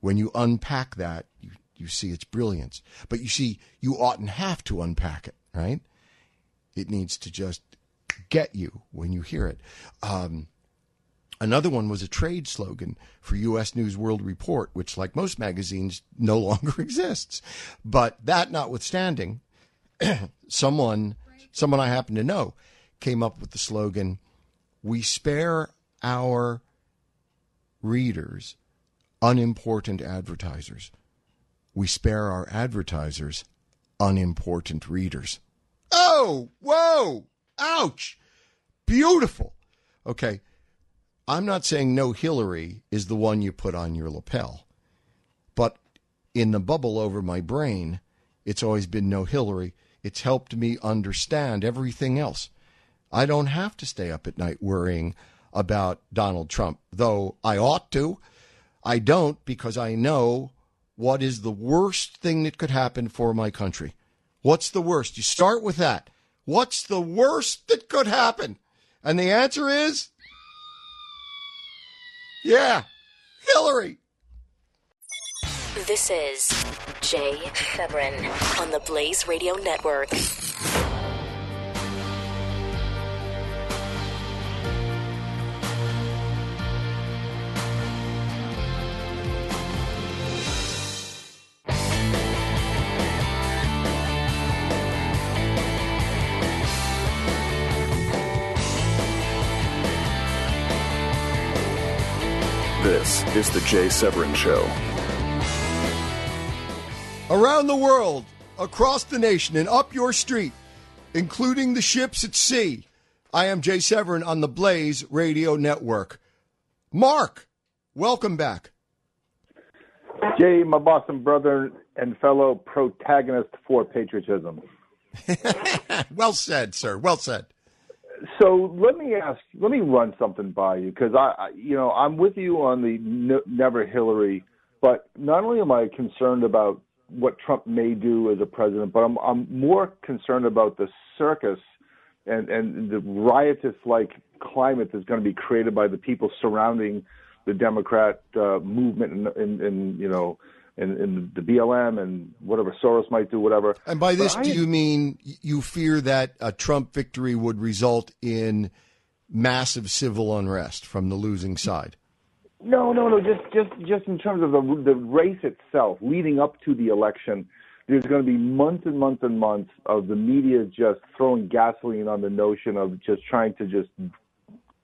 [0.00, 2.82] When you unpack that, you, you see its brilliance.
[3.08, 5.80] But you see, you oughtn't have to unpack it, right?
[6.76, 7.62] It needs to just
[8.28, 9.60] get you when you hear it.
[10.02, 10.48] Um,
[11.44, 13.76] another one was a trade slogan for U.S.
[13.76, 17.42] News World Report, which, like most magazines, no longer exists.
[17.84, 19.40] But that notwithstanding,
[20.48, 21.16] someone,
[21.52, 22.54] someone I happen to know,
[23.00, 24.18] came up with the slogan:
[24.82, 25.70] "We spare
[26.02, 26.62] our
[27.82, 28.56] readers
[29.22, 30.90] unimportant advertisers.
[31.74, 33.44] We spare our advertisers
[34.00, 35.40] unimportant readers."
[35.92, 37.26] Oh, whoa!
[37.58, 38.18] Ouch!
[38.86, 39.54] Beautiful.
[40.06, 40.40] Okay.
[41.26, 44.66] I'm not saying no Hillary is the one you put on your lapel,
[45.54, 45.76] but
[46.34, 48.00] in the bubble over my brain,
[48.44, 49.72] it's always been no Hillary.
[50.02, 52.50] It's helped me understand everything else.
[53.10, 55.14] I don't have to stay up at night worrying
[55.52, 58.18] about Donald Trump, though I ought to.
[58.84, 60.50] I don't because I know
[60.96, 63.94] what is the worst thing that could happen for my country.
[64.42, 65.16] What's the worst?
[65.16, 66.10] You start with that.
[66.44, 68.58] What's the worst that could happen?
[69.02, 70.08] And the answer is
[72.44, 72.82] yeah,
[73.52, 73.98] Hillary.
[75.86, 76.64] This is
[77.00, 78.26] Jay Severin
[78.60, 80.10] on the Blaze Radio Network.
[103.44, 104.62] Is the Jay Severin Show.
[107.30, 108.24] Around the world,
[108.58, 110.52] across the nation, and up your street,
[111.12, 112.84] including the ships at sea.
[113.32, 116.20] I am Jay Severin on the Blaze Radio Network.
[116.92, 117.48] Mark,
[117.94, 118.70] welcome back.
[120.38, 124.62] Jay, my Boston brother and fellow protagonist for patriotism.
[126.14, 126.96] well said, sir.
[126.96, 127.46] Well said.
[128.40, 132.16] So let me ask, let me run something by you because I, you know, I'm
[132.16, 132.98] with you on the
[133.46, 134.44] never Hillary,
[134.80, 139.00] but not only am I concerned about what Trump may do as a president, but
[139.00, 141.58] I'm I'm more concerned about the circus
[142.26, 147.04] and and the riotous like climate that's going to be created by the people surrounding
[147.46, 150.38] the Democrat uh, movement and, and, and you know
[150.76, 153.76] and, and the BLM and whatever Soros might do, whatever.
[153.86, 158.10] And by this, But do you mean you fear that a Trump victory would result
[158.20, 158.70] in
[159.30, 161.96] massive civil unrest from the losing side?
[162.62, 163.20] No, no, no.
[163.20, 167.46] Just, just, just in terms of the the race itself, leading up to the election,
[167.86, 172.08] there's going to be months and months and months of the media just throwing gasoline
[172.08, 173.90] on the notion of just trying to just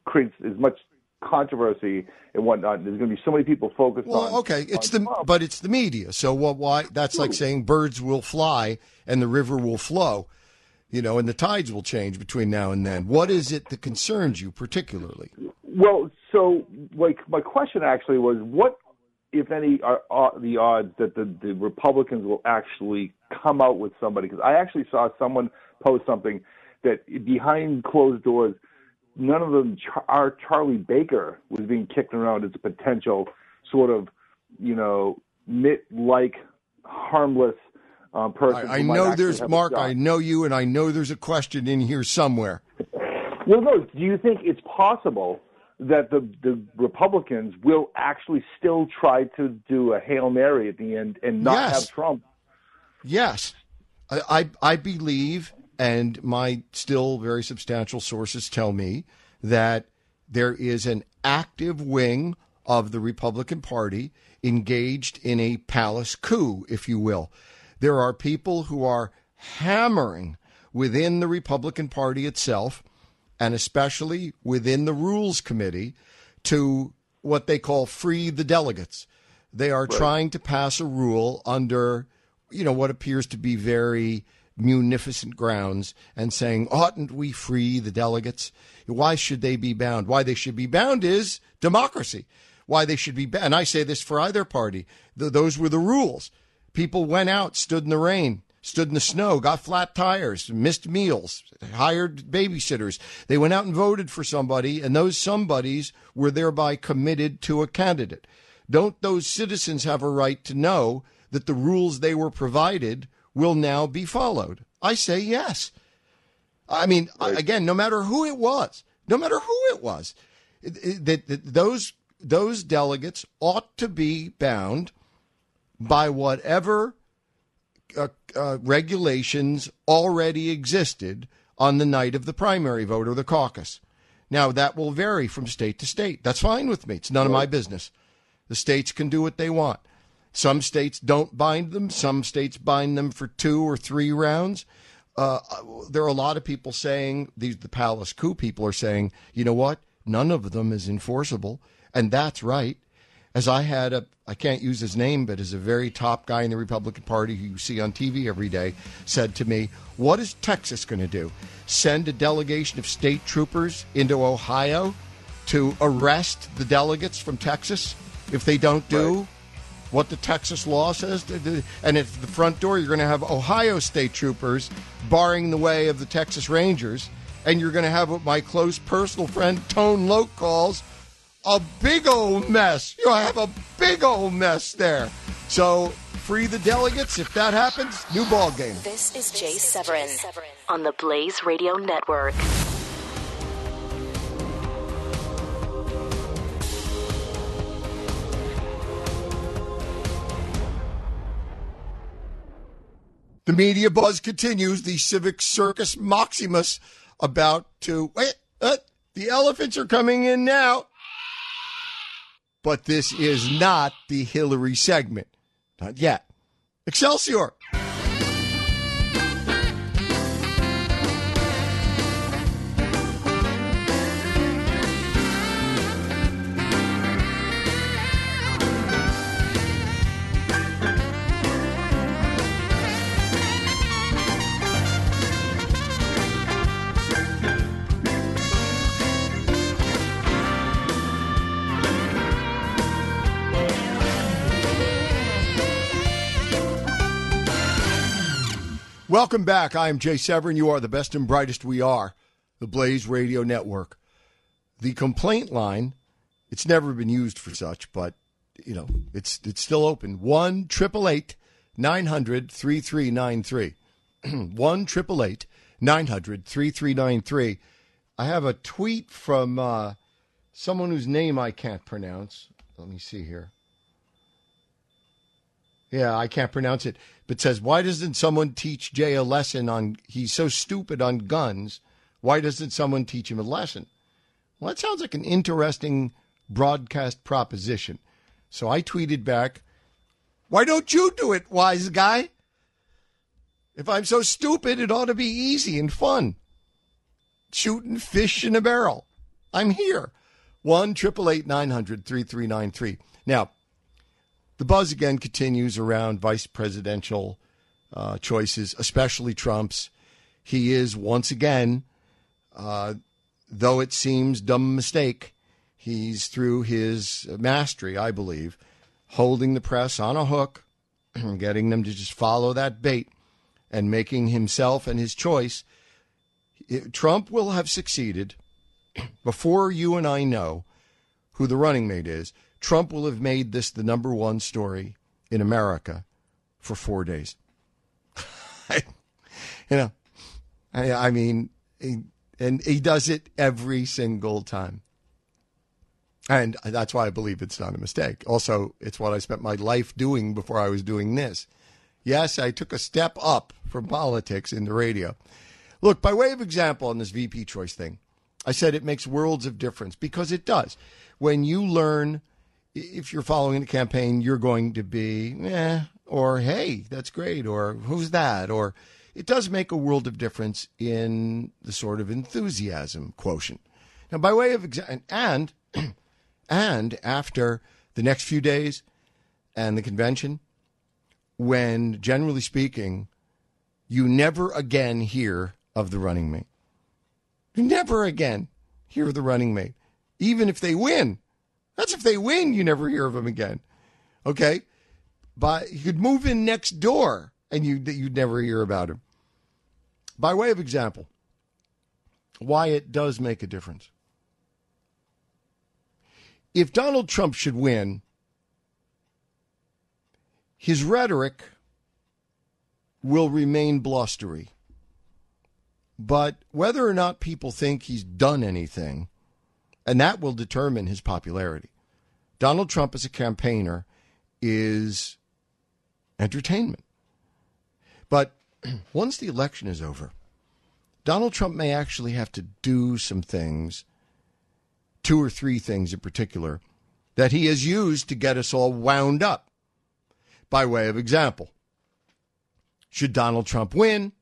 [0.05, 0.79] create as much
[1.23, 2.85] controversy and whatnot.
[2.85, 4.13] There's going to be so many people focused on.
[4.13, 5.27] Well, okay, it's on the Trump.
[5.27, 6.13] but it's the media.
[6.13, 6.57] So what?
[6.57, 6.85] Why?
[6.93, 10.27] That's like saying birds will fly and the river will flow,
[10.91, 13.07] you know, and the tides will change between now and then.
[13.07, 15.31] What is it that concerns you particularly?
[15.63, 18.79] Well, so like my question actually was, what,
[19.33, 23.13] if any, are, are the odds that the, the Republicans will actually
[23.43, 24.29] come out with somebody?
[24.29, 25.51] Because I actually saw someone
[25.83, 26.41] post something
[26.83, 28.55] that behind closed doors,
[29.17, 29.77] none of them,
[30.09, 33.29] our Charlie Baker was being kicked around as a potential
[33.71, 34.09] sort of,
[34.59, 36.35] you know, Mitt-like,
[36.85, 37.55] harmless
[38.15, 38.69] um, person.
[38.69, 39.73] I, I know there's Mark.
[39.77, 42.63] I know you, and I know there's a question in here somewhere.
[43.47, 43.79] Well, no.
[43.81, 45.41] Do you think it's possible
[45.79, 50.97] that the the Republicans will actually still try to do a hail mary at the
[50.97, 51.81] end and not Yes.
[51.81, 52.23] have Trump?
[53.03, 53.55] Yes,
[54.11, 59.07] I, I I believe, and my still very substantial sources tell me
[59.43, 59.87] that
[60.29, 64.13] there is an active wing of the Republican Party
[64.45, 67.33] engaged in a palace coup, if you will.
[67.81, 70.37] There are people who are hammering
[70.71, 72.83] within the Republican Party itself,
[73.41, 75.95] and especially within the Rules Committee,
[76.43, 79.07] to what they call free the delegates.
[79.51, 82.07] They are trying to pass a rule under,
[82.51, 84.27] you know, what appears to be very
[84.61, 88.53] munificent grounds and saying, oughtn't we free the delegates?
[88.87, 90.07] Why should they be bound?
[90.07, 92.27] Why they should be bound is democracy.
[92.67, 93.47] Why they should be bound.
[93.47, 94.87] And I say this for either party.
[95.19, 96.31] Th- those were the rules.
[96.73, 100.89] People went out, stood in the rain, stood in the snow, got flat tires, missed
[100.89, 101.43] meals,
[101.75, 102.99] hired babysitters.
[103.27, 107.67] They went out and voted for somebody, and those somebodies were thereby committed to a
[107.67, 108.27] candidate.
[108.71, 111.03] Don't those citizens have a right to know
[111.33, 114.65] that the rules they were provided will now be followed?
[114.83, 115.73] I say yes.
[116.69, 120.15] I mean, again, no matter who it was, no matter who it was,
[120.63, 124.93] it- it- that that those those delegates ought to be bound
[125.81, 126.95] by whatever
[127.97, 131.27] uh, uh, regulations already existed
[131.59, 133.81] on the night of the primary vote or the caucus.
[134.31, 136.23] Now that will vary from state to state.
[136.23, 136.97] That's fine with me.
[136.97, 137.91] It's none of my business.
[138.49, 139.81] The states can do what they want.
[140.33, 141.91] Some states don't bind them.
[141.91, 144.65] Some states bind them for two or three rounds.
[145.17, 145.41] Uh,
[145.91, 149.45] there are a lot of people saying these the palace coup people are saying, you
[149.45, 149.81] know what?
[150.07, 151.61] None of them is enforceable,
[151.93, 152.79] and that's right.
[153.35, 156.43] As I had a, I can't use his name, but as a very top guy
[156.43, 158.75] in the Republican Party who you see on TV every day
[159.05, 161.31] said to me, "What is Texas going to do?
[161.67, 164.95] Send a delegation of state troopers into Ohio
[165.47, 167.95] to arrest the delegates from Texas
[168.33, 169.27] if they don't do
[169.91, 171.25] what the Texas law says.
[171.83, 174.71] And at the front door, you're going to have Ohio state troopers
[175.09, 177.09] barring the way of the Texas Rangers.
[177.47, 180.83] And you're going to have what my close personal friend Tone Loc calls
[181.45, 182.95] a big old mess.
[182.99, 185.11] You'll have a big old mess there.
[185.49, 187.19] So free the delegates.
[187.19, 188.77] If that happens, new ball game.
[188.85, 190.09] This is Jay Severin
[190.69, 192.35] on the Blaze Radio Network.
[203.47, 204.83] The media buzz continues.
[204.83, 206.81] The Civic Circus Maximus
[207.19, 208.35] about to wait.
[208.61, 208.77] Uh,
[209.15, 210.87] the elephants are coming in now.
[212.63, 215.29] But this is not the Hillary segment.
[215.81, 216.27] Not yet.
[216.87, 217.55] Excelsior.
[249.21, 249.77] Welcome back.
[249.77, 250.57] I am Jay Severin.
[250.57, 252.15] You are the best and brightest we are,
[252.59, 253.99] the Blaze Radio Network.
[254.81, 255.93] The complaint line,
[256.49, 258.15] it's never been used for such, but
[258.65, 260.23] you know, it's it's still open.
[260.23, 261.37] One triple eight
[261.77, 263.75] nine hundred three three nine three.
[264.25, 265.45] One triple eight
[265.83, 267.59] nine hundred three three nine three.
[268.17, 269.95] I have a tweet from uh,
[270.55, 272.49] someone whose name I can't pronounce.
[272.79, 273.51] Let me see here.
[275.91, 276.97] Yeah, I can't pronounce it.
[277.27, 279.97] But says, why doesn't someone teach Jay a lesson on?
[280.07, 281.81] He's so stupid on guns.
[282.21, 283.87] Why doesn't someone teach him a lesson?
[284.59, 286.13] Well, that sounds like an interesting
[286.49, 287.99] broadcast proposition.
[288.51, 289.63] So I tweeted back,
[290.49, 292.31] why don't you do it, wise guy?
[293.77, 296.37] If I'm so stupid, it ought to be easy and fun.
[297.53, 299.07] Shooting fish in a barrel.
[299.55, 300.13] I'm here.
[300.63, 302.99] One triple eight nine hundred three three nine three.
[303.25, 303.51] Now,
[304.61, 307.39] the buzz again continues around vice presidential
[307.95, 309.89] uh, choices, especially Trump's.
[310.43, 311.85] He is once again,
[312.55, 312.93] uh,
[313.51, 315.35] though it seems dumb mistake,
[315.75, 318.59] he's through his mastery, I believe,
[319.07, 320.67] holding the press on a hook,
[321.39, 323.09] getting them to just follow that bait,
[323.71, 325.65] and making himself and his choice.
[326.93, 328.35] Trump will have succeeded
[329.25, 330.67] before you and I know
[331.33, 332.35] who the running mate is.
[332.61, 334.97] Trump will have made this the number one story
[335.31, 336.05] in America
[336.59, 337.37] for four days.
[338.71, 338.81] you
[339.71, 339.93] know,
[340.73, 342.03] I, I mean, he,
[342.39, 344.83] and he does it every single time.
[346.29, 348.23] And that's why I believe it's not a mistake.
[348.27, 351.47] Also, it's what I spent my life doing before I was doing this.
[352.05, 355.17] Yes, I took a step up from politics into radio.
[355.83, 357.99] Look, by way of example on this VP choice thing,
[358.47, 360.77] I said it makes worlds of difference because it does.
[361.19, 362.23] When you learn,
[362.75, 367.75] if you're following the campaign, you're going to be, eh, or hey, that's great, or
[367.75, 368.75] who's that, or
[369.15, 373.61] it does make a world of difference in the sort of enthusiasm quotient.
[374.11, 375.53] Now, by way of example, and
[376.49, 377.61] and after
[377.95, 378.83] the next few days
[379.57, 380.41] and the convention,
[381.37, 383.09] when generally speaking,
[383.89, 386.47] you never again hear of the running mate.
[387.55, 388.49] You never again
[388.87, 389.75] hear of the running mate,
[390.19, 391.19] even if they win.
[391.81, 393.61] That's if they win, you never hear of them again.
[394.27, 394.61] Okay?
[395.35, 399.01] But you could move in next door and you, you'd never hear about him.
[400.19, 401.07] By way of example,
[402.39, 403.89] why it does make a difference.
[406.53, 408.03] If Donald Trump should win,
[410.59, 411.45] his rhetoric
[413.03, 414.51] will remain blustery.
[415.99, 419.09] But whether or not people think he's done anything,
[419.91, 421.69] and that will determine his popularity.
[422.39, 423.87] Donald Trump as a campaigner
[424.41, 425.17] is
[426.17, 426.85] entertainment.
[428.09, 428.37] But
[428.93, 430.13] once the election is over,
[431.05, 433.85] Donald Trump may actually have to do some things,
[435.03, 436.61] two or three things in particular,
[437.17, 439.49] that he has used to get us all wound up.
[440.51, 441.51] By way of example,
[442.91, 444.13] should Donald Trump win,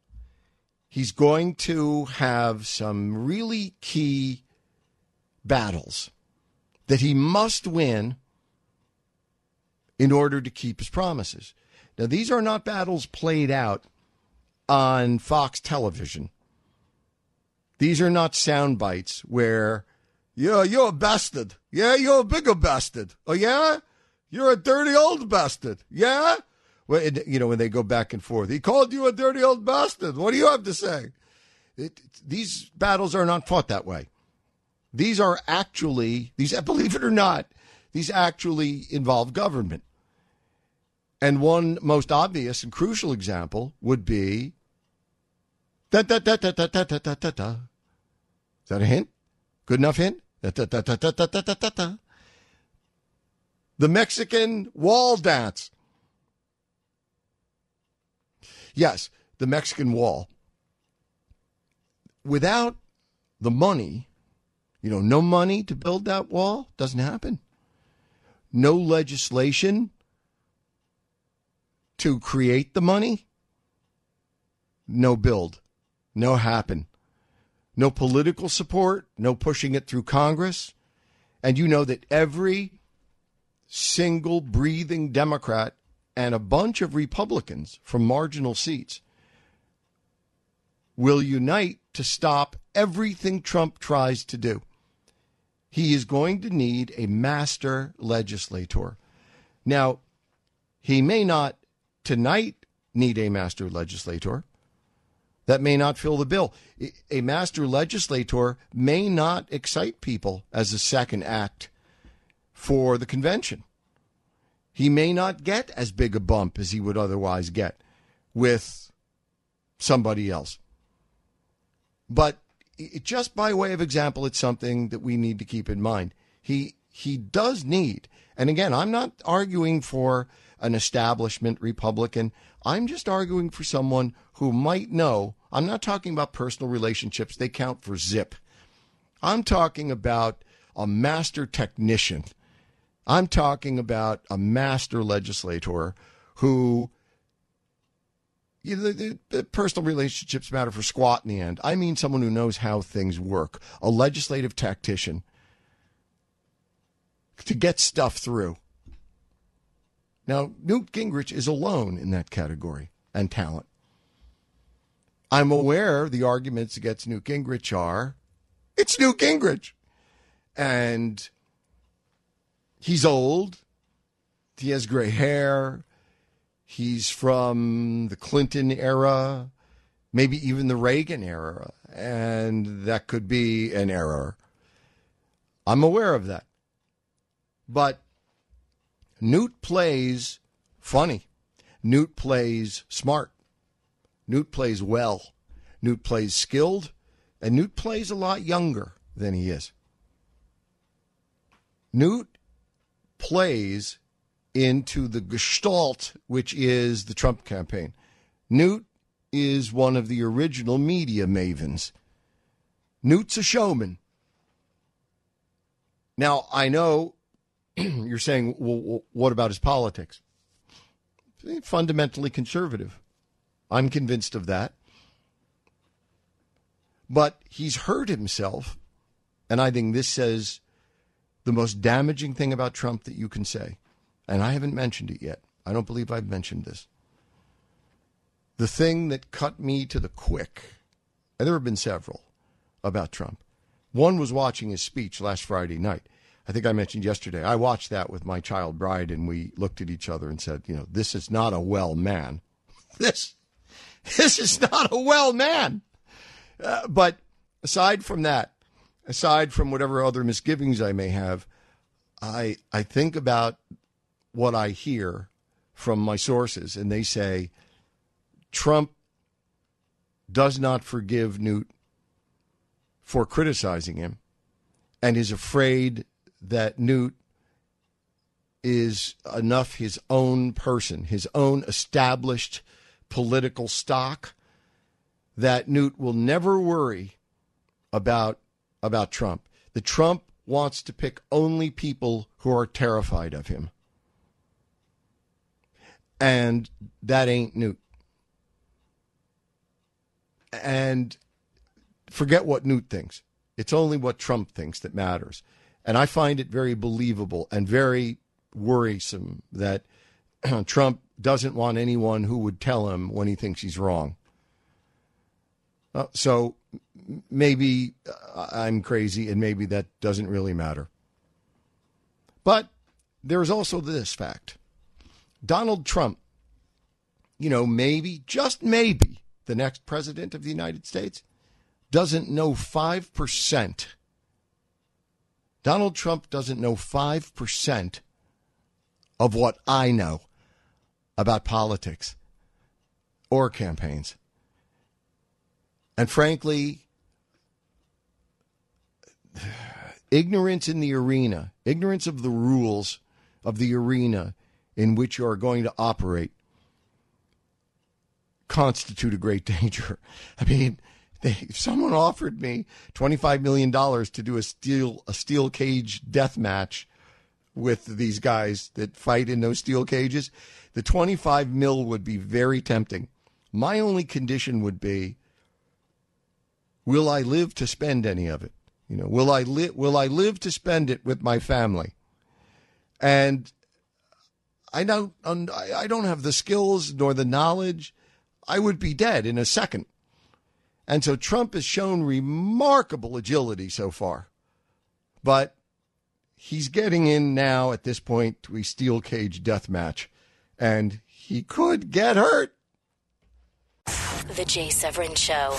[0.88, 4.44] he's going to have some really key
[5.44, 6.10] battles
[6.86, 8.16] that he must win
[9.98, 11.54] in order to keep his promises.
[11.98, 13.84] Now, these are not battles played out
[14.68, 16.30] on Fox television.
[17.78, 19.84] These are not sound bites where,
[20.34, 21.54] yeah, you're a bastard.
[21.70, 23.14] Yeah, you're a bigger bastard.
[23.26, 23.78] Oh, yeah?
[24.30, 25.78] You're a dirty old bastard.
[25.90, 26.36] Yeah?
[26.86, 29.64] Well, you know, when they go back and forth, he called you a dirty old
[29.64, 30.16] bastard.
[30.16, 31.12] What do you have to say?
[31.76, 34.08] It, these battles are not fought that way.
[34.98, 37.46] These are actually, these, believe it or not,
[37.92, 39.84] these actually involve government.
[41.22, 44.54] And one most obvious and crucial example would be
[45.92, 47.50] da da da da da da da da da da.
[48.64, 49.08] Is that a hint?
[49.66, 50.20] Good enough hint?
[50.42, 51.94] Da da da da da da da da da.
[53.78, 55.70] The Mexican wall dance.
[58.74, 60.28] Yes, the Mexican wall.
[62.24, 62.74] Without
[63.40, 64.07] the money,
[64.80, 67.40] you know, no money to build that wall doesn't happen.
[68.52, 69.90] No legislation
[71.98, 73.26] to create the money,
[74.86, 75.60] no build,
[76.14, 76.86] no happen.
[77.76, 80.74] No political support, no pushing it through Congress.
[81.44, 82.80] And you know that every
[83.68, 85.74] single breathing Democrat
[86.16, 89.00] and a bunch of Republicans from marginal seats
[90.96, 94.60] will unite to stop everything Trump tries to do.
[95.70, 98.96] He is going to need a master legislator.
[99.64, 99.98] Now,
[100.80, 101.56] he may not
[102.04, 104.44] tonight need a master legislator.
[105.46, 106.52] That may not fill the bill.
[107.10, 111.70] A master legislator may not excite people as a second act
[112.52, 113.64] for the convention.
[114.72, 117.80] He may not get as big a bump as he would otherwise get
[118.34, 118.92] with
[119.78, 120.58] somebody else.
[122.08, 122.38] But
[123.02, 126.14] just by way of example, it's something that we need to keep in mind.
[126.40, 130.28] He he does need, and again, I'm not arguing for
[130.60, 132.32] an establishment Republican.
[132.64, 135.34] I'm just arguing for someone who might know.
[135.52, 138.34] I'm not talking about personal relationships, they count for zip.
[139.22, 140.44] I'm talking about
[140.76, 142.24] a master technician.
[143.06, 145.94] I'm talking about a master legislator
[146.36, 146.90] who
[148.68, 151.60] you know, the, the, personal relationships matter for squat in the end.
[151.64, 155.22] I mean someone who knows how things work, a legislative tactician
[157.44, 158.56] to get stuff through.
[160.26, 163.66] Now, Newt Gingrich is alone in that category and talent.
[165.30, 168.16] I'm aware the arguments against Newt Gingrich are
[168.78, 169.72] it's Newt Gingrich.
[170.56, 171.28] And
[172.78, 173.58] he's old.
[174.56, 175.84] He has gray hair.
[176.70, 179.50] He's from the Clinton era,
[180.12, 181.72] maybe even the Reagan era.
[181.90, 184.36] And that could be an error.
[185.66, 186.44] I'm aware of that.
[187.66, 188.02] But
[189.18, 190.40] Newt plays
[190.78, 191.26] funny.
[191.82, 193.32] Newt plays smart.
[194.26, 195.32] Newt plays well.
[195.80, 196.92] Newt plays skilled,
[197.40, 199.72] and Newt plays a lot younger than he is.
[201.94, 202.36] Newt
[203.16, 203.98] plays
[204.64, 207.92] into the gestalt, which is the Trump campaign.
[208.50, 208.84] Newt
[209.32, 211.92] is one of the original media mavens.
[213.02, 213.98] Newt's a showman.
[216.16, 217.14] Now, I know
[217.76, 220.20] you're saying, well, what about his politics?
[221.48, 222.98] Eh, fundamentally conservative.
[223.70, 224.72] I'm convinced of that.
[227.08, 228.76] But he's hurt himself,
[229.48, 230.60] and I think this says
[231.44, 233.78] the most damaging thing about Trump that you can say.
[234.28, 235.40] And I haven't mentioned it yet.
[235.64, 236.86] I don't believe I've mentioned this.
[238.58, 240.62] The thing that cut me to the quick,
[241.38, 242.22] and there have been several
[242.84, 243.42] about Trump.
[243.92, 246.02] One was watching his speech last Friday night.
[246.48, 247.42] I think I mentioned yesterday.
[247.42, 250.62] I watched that with my child bride, and we looked at each other and said,
[250.66, 252.40] "You know, this is not a well man.
[252.98, 253.36] This,
[254.16, 255.82] this is not a well man."
[256.62, 257.18] Uh, but
[257.62, 258.52] aside from that,
[259.06, 261.46] aside from whatever other misgivings I may have,
[262.20, 263.58] I I think about
[264.38, 265.28] what I hear
[265.74, 267.50] from my sources, and they say
[268.52, 268.92] Trump
[270.30, 271.68] does not forgive Newt
[273.02, 274.18] for criticizing him
[275.02, 276.04] and is afraid
[276.40, 277.16] that Newt
[278.62, 282.62] is enough his own person, his own established
[283.08, 284.34] political stock,
[285.36, 287.16] that Newt will never worry
[287.92, 288.38] about
[288.84, 289.48] about Trump.
[289.72, 293.70] The Trump wants to pick only people who are terrified of him.
[296.20, 296.68] And
[297.02, 297.78] that ain't Newt.
[300.52, 301.16] And
[302.10, 303.22] forget what Newt thinks.
[303.56, 305.42] It's only what Trump thinks that matters.
[305.84, 308.18] And I find it very believable and very
[308.54, 309.84] worrisome that
[310.66, 314.16] Trump doesn't want anyone who would tell him when he thinks he's wrong.
[315.94, 316.56] Uh, so
[317.30, 317.94] maybe
[318.34, 320.88] uh, I'm crazy and maybe that doesn't really matter.
[322.44, 322.68] But
[323.24, 324.57] there's also this fact
[325.44, 326.18] Donald Trump,
[327.38, 331.22] you know, maybe, just maybe, the next president of the United States
[331.90, 333.86] doesn't know 5%.
[335.62, 338.00] Donald Trump doesn't know 5%
[339.20, 340.20] of what I know
[341.16, 342.16] about politics
[343.30, 344.16] or campaigns.
[345.96, 346.86] And frankly,
[350.10, 353.00] ignorance in the arena, ignorance of the rules
[353.44, 354.34] of the arena
[354.78, 356.30] in which you are going to operate
[358.46, 359.98] constitute a great danger.
[360.40, 360.78] I mean,
[361.20, 362.64] they, if someone offered me
[362.94, 366.88] $25 million to do a steel a steel cage death match
[367.54, 370.30] with these guys that fight in those steel cages,
[370.74, 373.08] the 25 mil would be very tempting.
[373.52, 375.16] My only condition would be
[376.84, 378.52] will I live to spend any of it?
[378.88, 381.94] You know, will I live will I live to spend it with my family?
[383.00, 383.52] And
[384.72, 387.94] I don't I don't have the skills nor the knowledge.
[388.46, 389.86] I would be dead in a second.
[390.86, 394.28] And so Trump has shown remarkable agility so far.
[395.22, 395.54] But
[396.34, 400.10] he's getting in now at this point to a steel cage death match.
[400.58, 402.54] And he could get hurt.
[404.34, 405.56] The Jay Severin Show.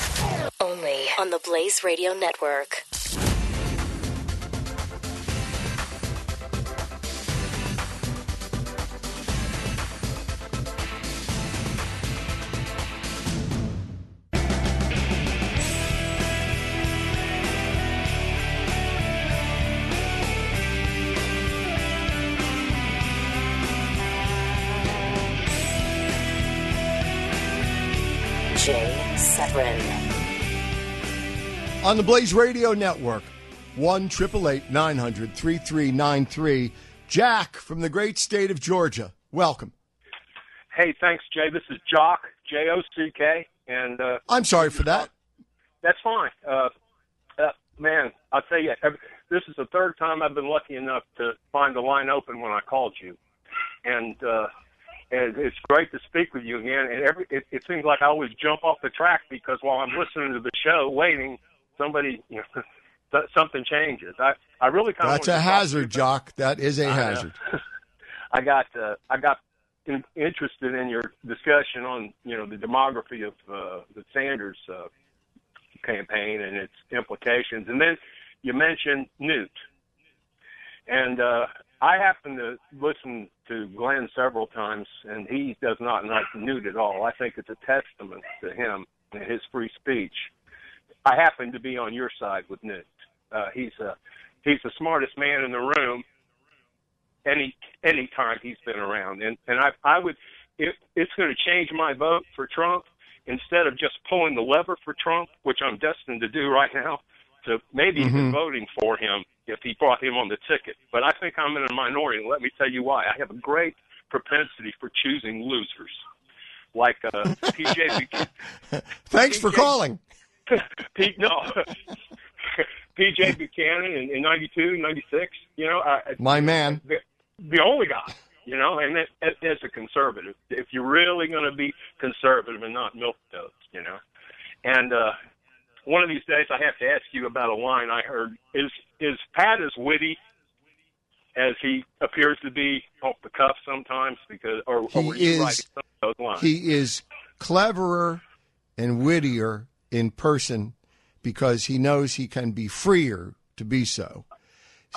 [0.60, 2.84] Only on the Blaze Radio Network.
[28.70, 29.82] Jay Severin.
[31.84, 33.24] On the Blaze Radio Network,
[33.78, 36.72] 1 888 900 3393.
[37.07, 39.11] Jack from the great state of Georgia.
[39.32, 39.74] Welcome.
[40.78, 41.49] Hey, thanks, Jay.
[41.51, 43.47] This is Jock, J O C K.
[43.67, 45.09] And uh, I'm sorry for that.
[45.82, 46.30] That's fine.
[46.47, 46.70] Uh,
[47.39, 48.74] uh, man, I'll tell you,
[49.32, 52.51] this is the third time I've been lucky enough to find the line open when
[52.51, 53.17] I called you.
[53.84, 54.45] And, uh,
[55.12, 56.88] and it's great to speak with you again.
[56.91, 59.97] And every it, it seems like I always jump off the track because while I'm
[59.97, 61.38] listening to the show, waiting,
[61.78, 64.16] somebody, you know, something changes.
[64.20, 66.36] I I really kind of That's a hazard, Jock.
[66.36, 67.34] That is a I hazard.
[68.32, 69.39] I got uh, I got
[69.86, 74.88] in, interested in your discussion on you know the demography of uh, the Sanders uh,
[75.84, 77.97] campaign and its implications, and then
[78.43, 79.51] you mentioned Newt,
[80.88, 81.47] and uh,
[81.82, 86.76] I happen to listen to Glenn several times, and he does not like Newt at
[86.76, 87.04] all.
[87.04, 90.14] I think it's a testament to him and his free speech.
[91.06, 92.86] I happen to be on your side with Newt.
[93.32, 93.96] Uh, he's a
[94.44, 96.04] he's the smartest man in the room.
[97.26, 100.16] Any any time he's been around, and and I I would
[100.58, 102.84] it, it's going to change my vote for Trump
[103.28, 107.00] instead of just pulling the lever for Trump, which I'm destined to do right now,
[107.46, 108.18] to maybe Mm-hmm.
[108.18, 110.76] even voting for him if he brought him on the ticket.
[110.92, 113.04] But I think I'm in a minority, and let me tell you why.
[113.06, 113.76] I have a great
[114.10, 115.92] propensity for choosing losers,
[116.76, 117.10] like uh,
[117.44, 118.28] PJ Buchanan.
[119.06, 120.00] Thanks for calling.
[120.96, 121.30] Pete, no,
[122.98, 125.32] PJ Buchanan in, in '92, '96.
[125.58, 126.82] You know, I, My man.
[126.86, 126.96] the,
[127.38, 128.14] the only guy,
[128.46, 129.08] you know, and that,
[129.44, 133.82] as a conservative, if you're really going to be conservative and not milk toast, you
[133.84, 133.98] know,
[134.64, 135.12] and uh,
[135.86, 138.38] one of these days I have to ask you about a line I heard.
[138.54, 140.18] Is is Pat as witty
[141.36, 144.18] as he appears to be off the cuff sometimes?
[144.30, 146.42] Because or, or He you is- some of those lines?
[146.42, 147.04] He is
[147.40, 148.22] cleverer
[148.78, 150.74] and wittier in person
[151.22, 154.26] because he knows he can be freer to be so.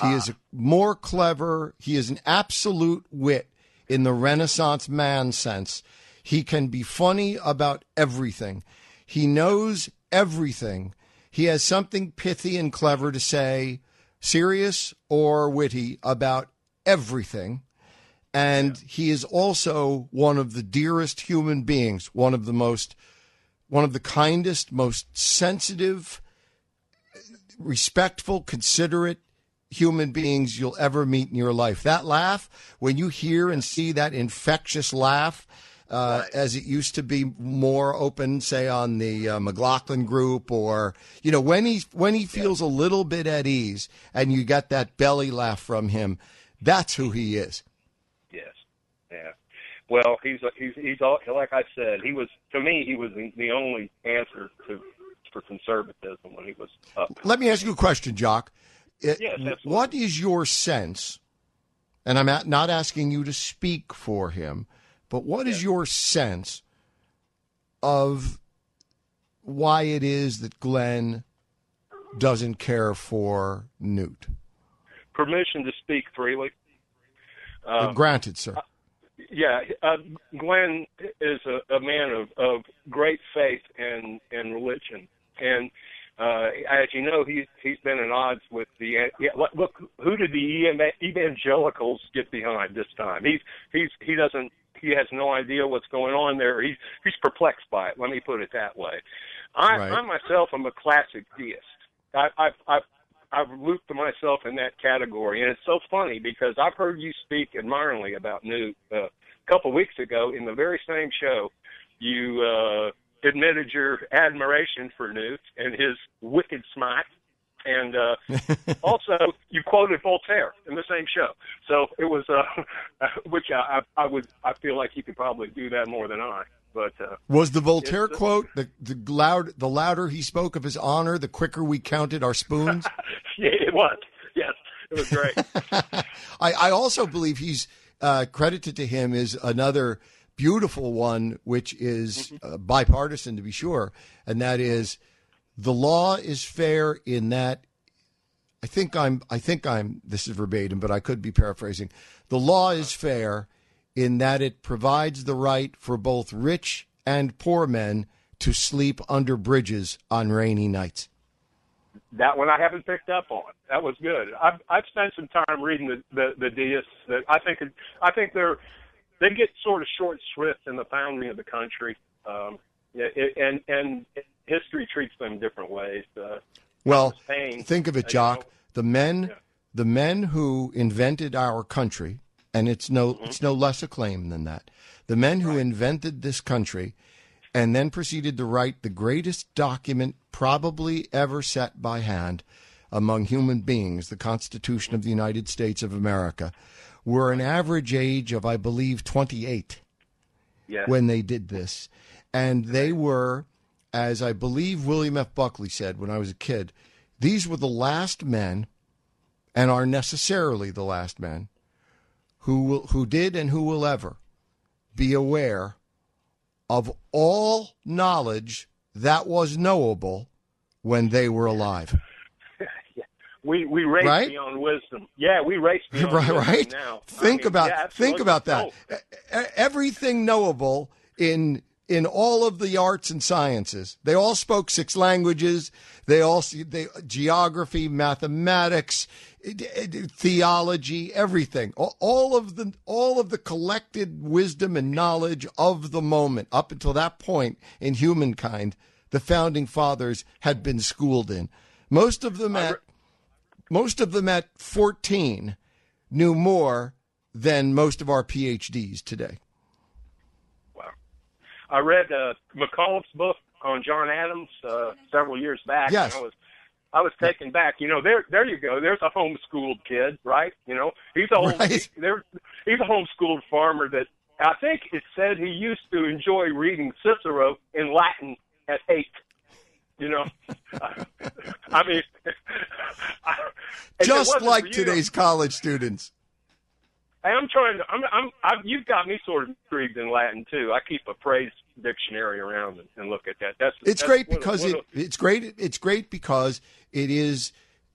[0.01, 0.17] He ah.
[0.17, 1.75] is a, more clever.
[1.79, 3.49] He is an absolute wit
[3.89, 5.83] in the Renaissance man sense.
[6.23, 8.63] He can be funny about everything.
[9.07, 10.95] He knows everything.
[11.31, 13.81] He has something pithy and clever to say,
[14.21, 16.49] serious or witty, about
[16.85, 17.63] everything.
[18.35, 22.97] And he is also one of the dearest human beings, one of the most,
[23.69, 26.23] one of the kindest, most sensitive,
[27.59, 29.19] respectful, considerate
[29.71, 31.83] human beings you'll ever meet in your life.
[31.83, 32.49] That laugh,
[32.79, 35.47] when you hear and see that infectious laugh,
[35.93, 40.95] uh, as it used to be more open, say on the uh, McLaughlin group, or
[41.23, 44.71] you know when he when he feels a little bit at ease, and you get
[44.71, 46.19] that belly laugh from him,
[46.61, 47.63] that's who he is.
[48.33, 48.55] Yes.
[49.11, 49.33] Yeah.
[49.91, 52.01] Well, he's he's he's all, like I said.
[52.03, 52.85] He was to me.
[52.87, 54.81] He was the, only answer to
[55.31, 57.19] for conservatism when he was up.
[57.25, 58.51] Let me ask you a question, Jock.
[59.01, 59.73] It- Yes, absolutely.
[59.73, 61.19] what is your sense?
[62.05, 64.67] And I'm not asking you to speak for him,
[65.13, 66.63] but what is your sense
[67.83, 68.41] of
[69.43, 71.23] why it is that Glenn
[72.17, 74.27] doesn't care for Newt?
[75.13, 76.51] Permission to speak freely.
[77.67, 78.55] Um, Granted, sir.
[79.31, 79.99] Yeah, uh,
[80.39, 80.87] Glenn
[81.21, 85.07] is a, a man of, of great faith and and religion,
[85.39, 85.71] and
[86.19, 89.11] uh, as you know, he's he's been at odds with the.
[89.21, 93.25] Yeah, look, who did the eva- evangelicals get behind this time?
[93.25, 93.41] He's
[93.73, 94.51] he's he doesn't
[94.83, 96.61] he has no idea what's going on there.
[96.61, 97.95] He's he's perplexed by it.
[97.99, 99.01] Let me put it that way.
[99.55, 99.93] I, Right.
[99.93, 101.61] I myself am a classic deist.
[102.15, 102.83] I, I've I've
[103.33, 107.51] I've looped myself in that category, and it's so funny because I've heard you speak
[107.59, 109.11] admiringly about Newt uh, a
[109.51, 111.49] couple of weeks ago in the very same show.
[111.99, 117.05] You uh, admitted your admiration for Newt and his wicked smite,
[117.65, 118.17] and uh,
[118.83, 119.19] also
[119.51, 121.29] you quoted Voltaire in the same show.
[121.69, 125.71] So it was, uh, which I, I would I feel like you could probably do
[125.71, 126.43] that more than I.
[126.75, 130.63] But uh, Was the Voltaire It's- quote the the loud the louder he spoke of
[130.63, 132.87] his honor, the quicker we counted our spoons?
[133.39, 133.99] yeah, it was.
[134.35, 134.53] Yes,
[134.91, 135.35] it was great.
[136.41, 137.69] I, I also believe he's
[138.01, 140.01] uh, credited to him is another
[140.37, 143.93] beautiful one, which is uh, bipartisan to be sure,
[144.27, 144.97] and that is
[145.57, 147.65] the law is fair in that.
[148.63, 149.23] I think I'm.
[149.29, 150.01] I think I'm.
[150.05, 151.91] This is verbatim, but I could be paraphrasing.
[152.29, 153.49] The law is fair
[153.95, 158.07] in that it provides the right for both rich and poor men
[158.39, 161.09] to sleep under bridges on rainy nights.
[162.13, 163.43] That one I haven't picked up on.
[163.69, 164.29] That was good.
[164.41, 166.89] I've I've spent some time reading the the, the deists.
[167.09, 167.59] That I think
[168.01, 168.59] I think they're
[169.21, 171.97] they get sort of short shrift in the founding of the country.
[172.27, 172.59] Um,
[172.95, 174.07] yeah, it, and and
[174.47, 176.05] history treats them different ways.
[176.17, 176.39] Uh,
[176.85, 178.39] Well, Spain, think of it, uh, you Jock.
[178.41, 178.47] know.
[178.75, 179.35] The men, Yeah.
[179.75, 182.19] the men who invented our country,
[182.53, 183.25] and it's no, Mm-hmm.
[183.25, 184.71] it's no less a claim than that.
[185.07, 186.95] The men who invented this country,
[187.55, 192.43] and then proceeded to write the greatest document probably ever set by hand
[192.91, 196.53] among human beings, the Constitution of the United States of America,
[197.05, 199.81] were an average age of, I believe, twenty-eight
[200.69, 201.89] yeah, when they did this.
[202.35, 203.47] And they were,
[203.93, 205.35] as I believe William F.
[205.35, 206.73] Buckley said when I was a kid,
[207.21, 208.67] these were the last men,
[209.55, 211.49] and are necessarily the last men,
[212.41, 214.17] who will, who did and who will ever
[214.95, 215.77] be aware
[216.69, 220.29] of all knowledge that was knowable
[220.81, 221.95] when they were alive.
[223.45, 224.29] We we race Right?
[224.29, 225.09] beyond wisdom.
[225.17, 226.71] Yeah, we race beyond right, wisdom right.
[226.71, 227.03] now.
[227.09, 228.73] I Think mean, about yeah, think about that.
[228.93, 231.63] Oh, Everything knowable in
[231.93, 233.99] in all of the arts and sciences.
[234.03, 235.71] They all spoke six languages.
[236.07, 239.07] They all they geography, mathematics,
[239.45, 241.73] theology, everything.
[241.77, 246.73] All- All of the all of the collected wisdom and knowledge of the moment up
[246.73, 248.75] until that point in humankind,
[249.11, 251.49] the founding fathers had been schooled in.
[251.91, 252.81] Most of them at
[253.71, 255.57] most of them at 14
[256.11, 256.95] knew more
[257.35, 259.39] than most of our PhDs today.
[261.73, 265.87] I read uh, book on John Adams uh, several years back.
[265.89, 266.15] and Yes.
[266.15, 266.33] I was
[266.95, 267.77] I was taken back.
[267.81, 268.79] You know, there there you go.
[268.81, 270.53] There's a homeschooled kid, right?
[270.67, 271.89] You know, he's a home, Right.
[271.97, 272.23] there
[272.67, 274.07] he's a homeschooled farmer that
[274.39, 278.37] I think it said he used to enjoy reading Cicero in Latin
[278.69, 279.07] at eight.
[279.99, 280.25] You know,
[281.71, 282.03] I mean,
[284.03, 286.13] Just like you- today's college students.
[287.25, 287.85] I'm trying to.
[287.89, 288.01] I'm.
[288.11, 288.31] I'm.
[288.43, 290.73] I've, you've got me sort of intrigued in Latin too.
[290.73, 293.55] I keep a praise dictionary around and, and look at that.
[293.59, 293.77] That's.
[293.83, 296.61] It's that's great because what it, it's great it's great because
[296.93, 297.53] it is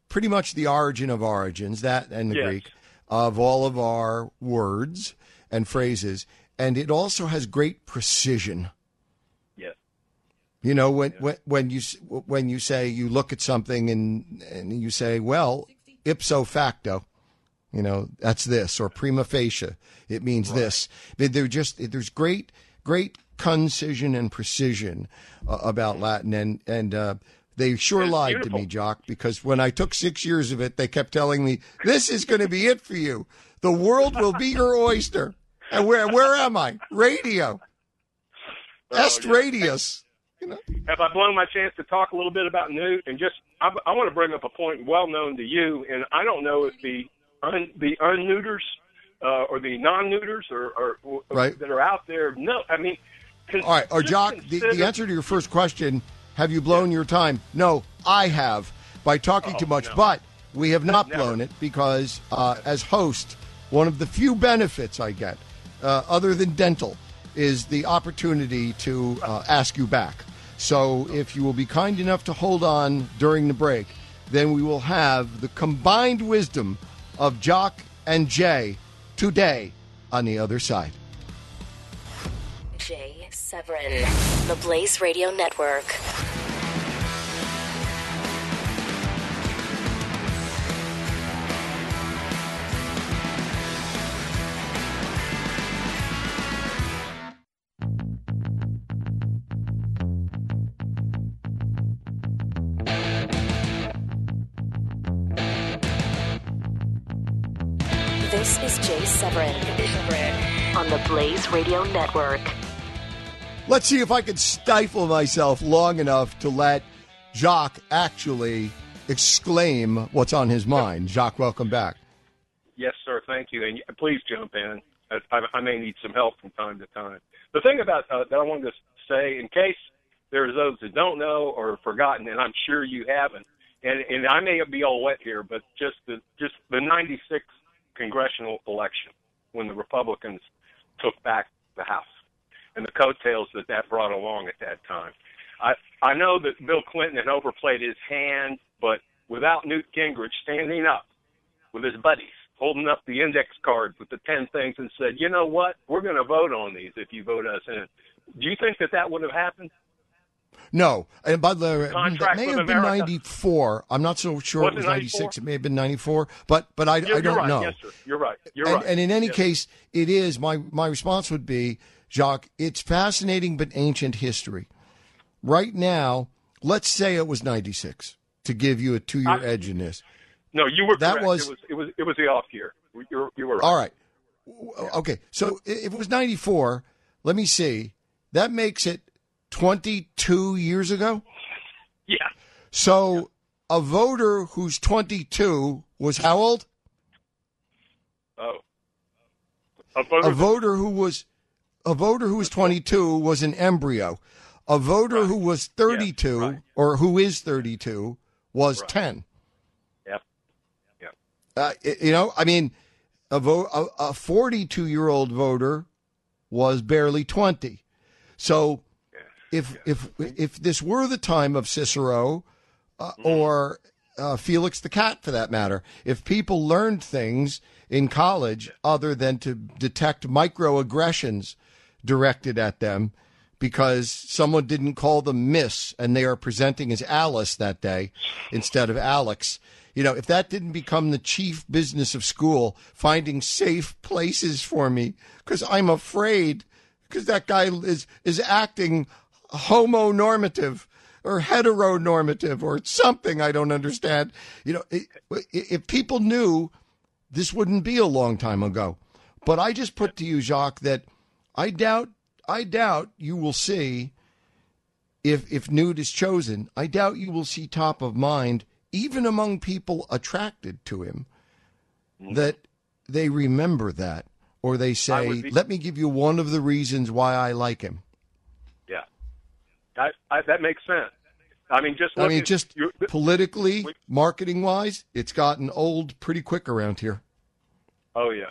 [0.10, 2.46] pretty much the origin of origins, that and the Yes.
[2.46, 2.72] Greek,
[3.08, 5.16] of all of our words
[5.52, 6.26] and phrases.
[6.60, 8.70] And it also has great precision.
[9.56, 9.76] Yes.
[10.62, 14.82] You know, when when when you when you say you look at something and and
[14.82, 15.68] you say, well,
[16.04, 17.06] ipso facto,
[17.72, 19.76] you know, that's this or prima facie,
[20.10, 20.90] it means this.
[21.18, 22.52] They- They're just there's great
[22.84, 25.08] great concision and precision
[25.48, 27.16] uh, about Latin, and and uh,
[27.56, 30.78] they sure It's lied to me, Jock, because when I took six years of it,
[30.78, 33.26] they kept telling me this is going to be it for you.
[33.62, 35.34] The world will be your oyster.
[35.72, 36.80] And where where am I?
[36.92, 37.60] Radio.
[38.92, 39.32] Est yeah.
[39.32, 40.04] radius.
[40.88, 43.04] Have I blown my chance to talk a little bit about Newt?
[43.08, 46.06] And just, I, I want to bring up a point well known to you, and
[46.12, 47.04] I don't know if the
[47.42, 48.62] un, the unneuters
[49.24, 51.58] uh, or the non-neuters or, or, or Right.
[51.60, 52.36] that are out there.
[52.36, 52.98] No, I mean,
[53.54, 56.02] All right, or Jock, the, consider- the answer to your first question,
[56.36, 57.42] have you blown your time?
[57.54, 58.72] No, I have
[59.04, 59.96] by talking Oh, too much, no.
[59.96, 60.22] but
[60.54, 61.24] we have not Never.
[61.24, 63.38] blown it because uh, as host,
[63.70, 65.38] one of the few benefits I get,
[65.82, 66.98] uh, other than dental,
[67.36, 70.16] is the opportunity to uh, ask you back.
[70.58, 73.86] So if you will be kind enough to hold on during the break,
[74.32, 76.78] then we will have the combined wisdom
[77.20, 78.78] of Jock and Jay
[79.16, 79.72] today
[80.12, 80.92] on the other side.
[83.50, 84.06] Severin,
[84.48, 85.86] the Blaze Radio Network.
[108.30, 109.56] This is Jay Severin
[110.76, 112.42] on the Blaze Radio Network.
[113.70, 116.84] Let's see if I can stifle myself long enough to let
[117.34, 118.72] Jock actually
[119.10, 121.10] exclaim what's on his mind.
[121.10, 121.98] Jock, welcome back.
[122.78, 123.22] Yes, sir.
[123.28, 123.66] Thank you.
[123.66, 124.82] And please jump in.
[125.12, 127.20] I, I, may need some help from time to time.
[127.54, 128.72] The thing about uh, that I wanted to
[129.10, 129.76] say, in case
[130.32, 133.46] there's those that don't know or have forgotten, and I'm sure you haven't,
[133.84, 137.46] and, and I may be all wet here, but just the just the '96
[137.96, 139.12] congressional election
[139.52, 140.42] when the Republicans
[141.00, 141.48] took back
[141.78, 142.06] the House
[142.78, 145.12] and the coattails that that brought along at that time.
[145.62, 150.86] I I know that Bill Clinton had overplayed his hand, but without Newt Gingrich standing
[150.86, 151.06] up
[151.74, 155.28] with his buddies, holding up the index card with the 10 things and said, you
[155.28, 155.76] know what?
[155.88, 157.86] We're going to vote on these if you vote us in.
[158.40, 159.72] Do you think that that would have happened?
[160.72, 163.86] No, and by the way, that Contract may have been 94.
[163.90, 165.38] I'm not so sure Was it was 96.
[165.38, 167.48] It may have been 94, but but I, You're, I you're don't right.
[167.48, 167.62] know.
[167.62, 167.90] Yes, sir.
[168.06, 168.38] You're right.
[168.54, 168.86] You're and, right.
[168.86, 169.36] and in any Yes.
[169.36, 171.80] case, it is my my response would be,
[172.10, 172.48] Jock.
[172.58, 174.68] It's fascinating but ancient history.
[175.44, 176.30] Right now,
[176.64, 180.02] let's say it was 96 to give you a two year edge in this.
[180.54, 181.26] no, you were that correct.
[181.28, 182.74] was- it was it was it was the off year.
[183.12, 183.64] You're, you were right.
[183.64, 183.92] All right.
[184.96, 185.20] Okay.
[185.30, 186.84] So if it was 94,
[187.24, 187.94] let me see.
[188.32, 189.02] That makes it
[189.52, 191.22] 22 years ago.
[192.08, 192.18] Yeah.
[192.72, 193.30] So
[193.70, 196.66] a voter who's 22 was how old?
[198.38, 198.60] Oh.
[199.96, 201.26] A voter A voter who was
[201.88, 204.20] a voter who was 22 was an embryo.
[204.68, 206.60] A voter who was 32 right.
[206.76, 208.18] or who is 32
[208.52, 209.24] was 10.
[210.06, 210.22] Yep.
[211.02, 211.16] Yep.
[211.56, 211.72] Uh,
[212.02, 212.72] you know, I mean,
[213.32, 215.86] a vote a 42 year old voter
[216.50, 217.84] was barely 20.
[218.36, 218.82] So
[219.52, 222.44] if if if this were the time of Cicero
[223.00, 223.28] uh, Mm-hmm.
[223.28, 223.80] or
[224.18, 225.84] uh, Felix the cat, for that matter.
[226.04, 231.56] If people learned things in college other than to detect microaggressions
[232.04, 233.12] directed at them
[233.60, 238.12] because someone didn't call them Miss and they are presenting as Alice that day
[238.52, 239.60] instead of Alex.
[239.96, 244.90] You know, if that didn't become the chief business of school, finding safe places for
[244.90, 246.66] me because I'm afraid
[247.04, 249.08] because that guy is is acting
[249.52, 250.86] homonormative
[251.24, 254.34] or heteronormative or something I don't understand.
[254.64, 254.84] You know,
[255.52, 256.70] if people knew
[257.32, 258.98] this wouldn't be a long time ago.
[259.46, 261.04] But I just put to you, Jock, that
[261.58, 262.10] I doubt
[262.48, 264.14] I doubt you will see
[265.24, 269.60] if if Newt is chosen, I doubt you will see top of mind, even among
[269.60, 271.26] people attracted to him,
[272.22, 272.36] mm-hmm.
[272.36, 272.68] that
[273.10, 274.26] they remember that.
[274.64, 277.82] Or they say, be- let me give you one of the reasons why I like
[277.82, 278.02] him.
[278.90, 279.04] Yeah.
[279.96, 281.12] I, I, that makes sense.
[281.70, 282.76] I mean, just I mean, just
[283.08, 287.22] politically, marketing wise, it's gotten old pretty quick around here.
[288.16, 288.50] Oh yeah,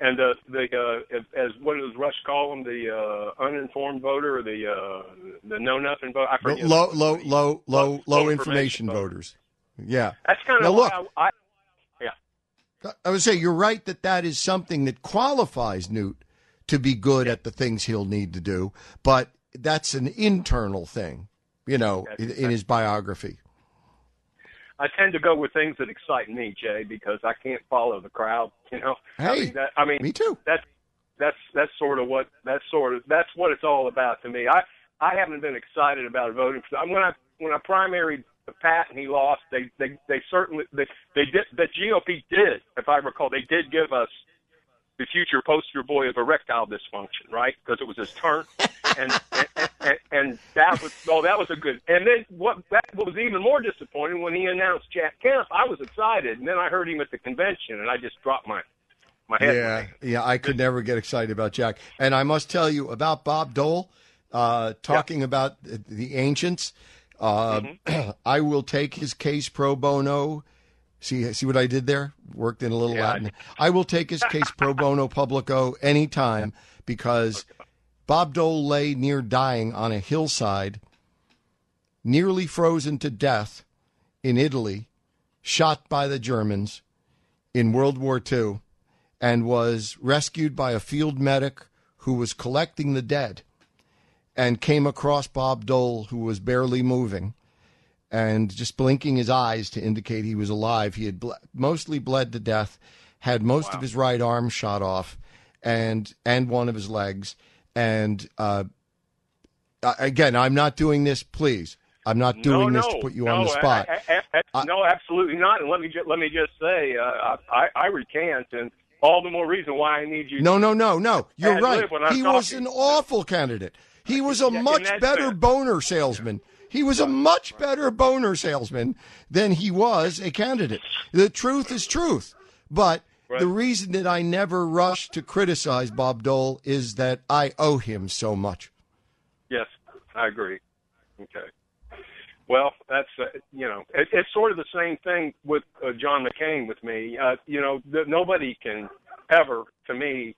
[0.00, 0.66] and uh, the
[1.12, 2.64] uh, as what does Rush call them?
[2.64, 5.02] The uh, uninformed voter or the uh,
[5.48, 6.28] the know nothing voter?
[6.30, 6.66] I forget.
[6.66, 9.36] Low, low, low, low, low, information, information voters.
[9.78, 10.92] Yeah, that's kind of look.
[10.92, 11.30] I, I,
[12.00, 16.24] yeah, I would say you're right that that is something that qualifies Newt
[16.66, 18.72] to be good at the things he'll need to do,
[19.02, 21.28] but that's an internal thing
[21.66, 23.38] you know, in, in his biography.
[24.78, 28.10] I tend to go with things that excite me, Jay, because I can't follow the
[28.10, 28.50] crowd.
[28.72, 30.36] You know, hey, I mean, that, I mean me too.
[30.44, 30.64] That's
[31.20, 34.48] that's that's sort of what that's sort of that's what it's all about to me.
[34.48, 34.60] I
[35.00, 38.24] I haven't been excited about voting for when I when I primaried
[38.60, 39.42] Pat and he lost.
[39.50, 43.70] They they they certainly they they did the GOP did, if I recall, they did
[43.70, 44.08] give us
[44.98, 47.54] the future poster boy of erectile dysfunction, right?
[47.64, 48.44] Because it was his turn,
[48.98, 49.48] and, and,
[49.80, 51.80] and and that was oh that was a good.
[51.88, 55.48] And then what that was even more disappointing when he announced Jack Kemp.
[55.50, 58.48] I was excited, and then I heard him at the convention, and I just dropped
[58.48, 58.62] my
[59.28, 59.54] my head.
[59.54, 61.78] Yeah, yeah, I could never get excited about Jack.
[61.98, 63.90] And I must tell you about Bob Dole,
[64.32, 65.24] uh, talking yeah.
[65.24, 66.72] about the ancients.
[67.18, 68.10] Uh, mm-hmm.
[68.26, 70.44] I will take his case pro bono
[71.06, 72.14] See, see what I did there?
[72.34, 73.32] Worked in a little yeah, Latin.
[73.60, 76.52] I will take his case pro bono publico anytime
[76.84, 77.44] because
[78.08, 80.80] Bob Dole lay near dying on a hillside,
[82.02, 83.64] nearly frozen to death
[84.24, 84.88] in Italy,
[85.40, 86.82] shot by the Germans
[87.54, 88.60] in World War II,
[89.20, 91.66] and was rescued by a field medic
[91.98, 93.42] who was collecting the dead
[94.34, 97.34] and came across Bob Dole, who was barely moving
[98.10, 100.94] and just blinking his eyes to indicate he was alive.
[100.94, 102.78] He had ble- mostly bled to death,
[103.18, 103.76] had most wow.
[103.76, 105.18] of his right arm shot off,
[105.62, 107.36] and and one of his legs.
[107.74, 108.64] And uh,
[109.98, 111.22] again, I'm not doing this.
[111.22, 111.76] Please,
[112.06, 113.88] I'm not doing no, this no, to put you no, on the spot.
[113.88, 115.60] I, I, I, no, absolutely not.
[115.60, 118.70] And let me just, let me just say, uh, I, I recant, and
[119.02, 120.40] all the more reason why I need you.
[120.40, 121.26] No, no, no, no.
[121.36, 121.82] You're right.
[121.82, 122.24] He talking.
[122.24, 123.76] was an awful candidate.
[124.04, 126.40] He was a much better boner salesman.
[126.42, 128.96] Yeah he was a much better boner salesman
[129.30, 130.80] than he was a candidate.
[131.12, 132.34] The truth is truth.
[132.70, 133.40] But right.
[133.40, 138.08] the reason that I never rush to criticize Bob Dole is that I owe him
[138.08, 138.72] so much.
[139.48, 139.66] Yes,
[140.14, 140.58] I agree.
[141.20, 141.46] Okay.
[142.48, 146.24] Well, that's uh, you know, it, it's sort of the same thing with uh, John
[146.24, 147.18] McCain with me.
[147.18, 148.88] Uh, you know, the, nobody can
[149.30, 150.36] ever, to me,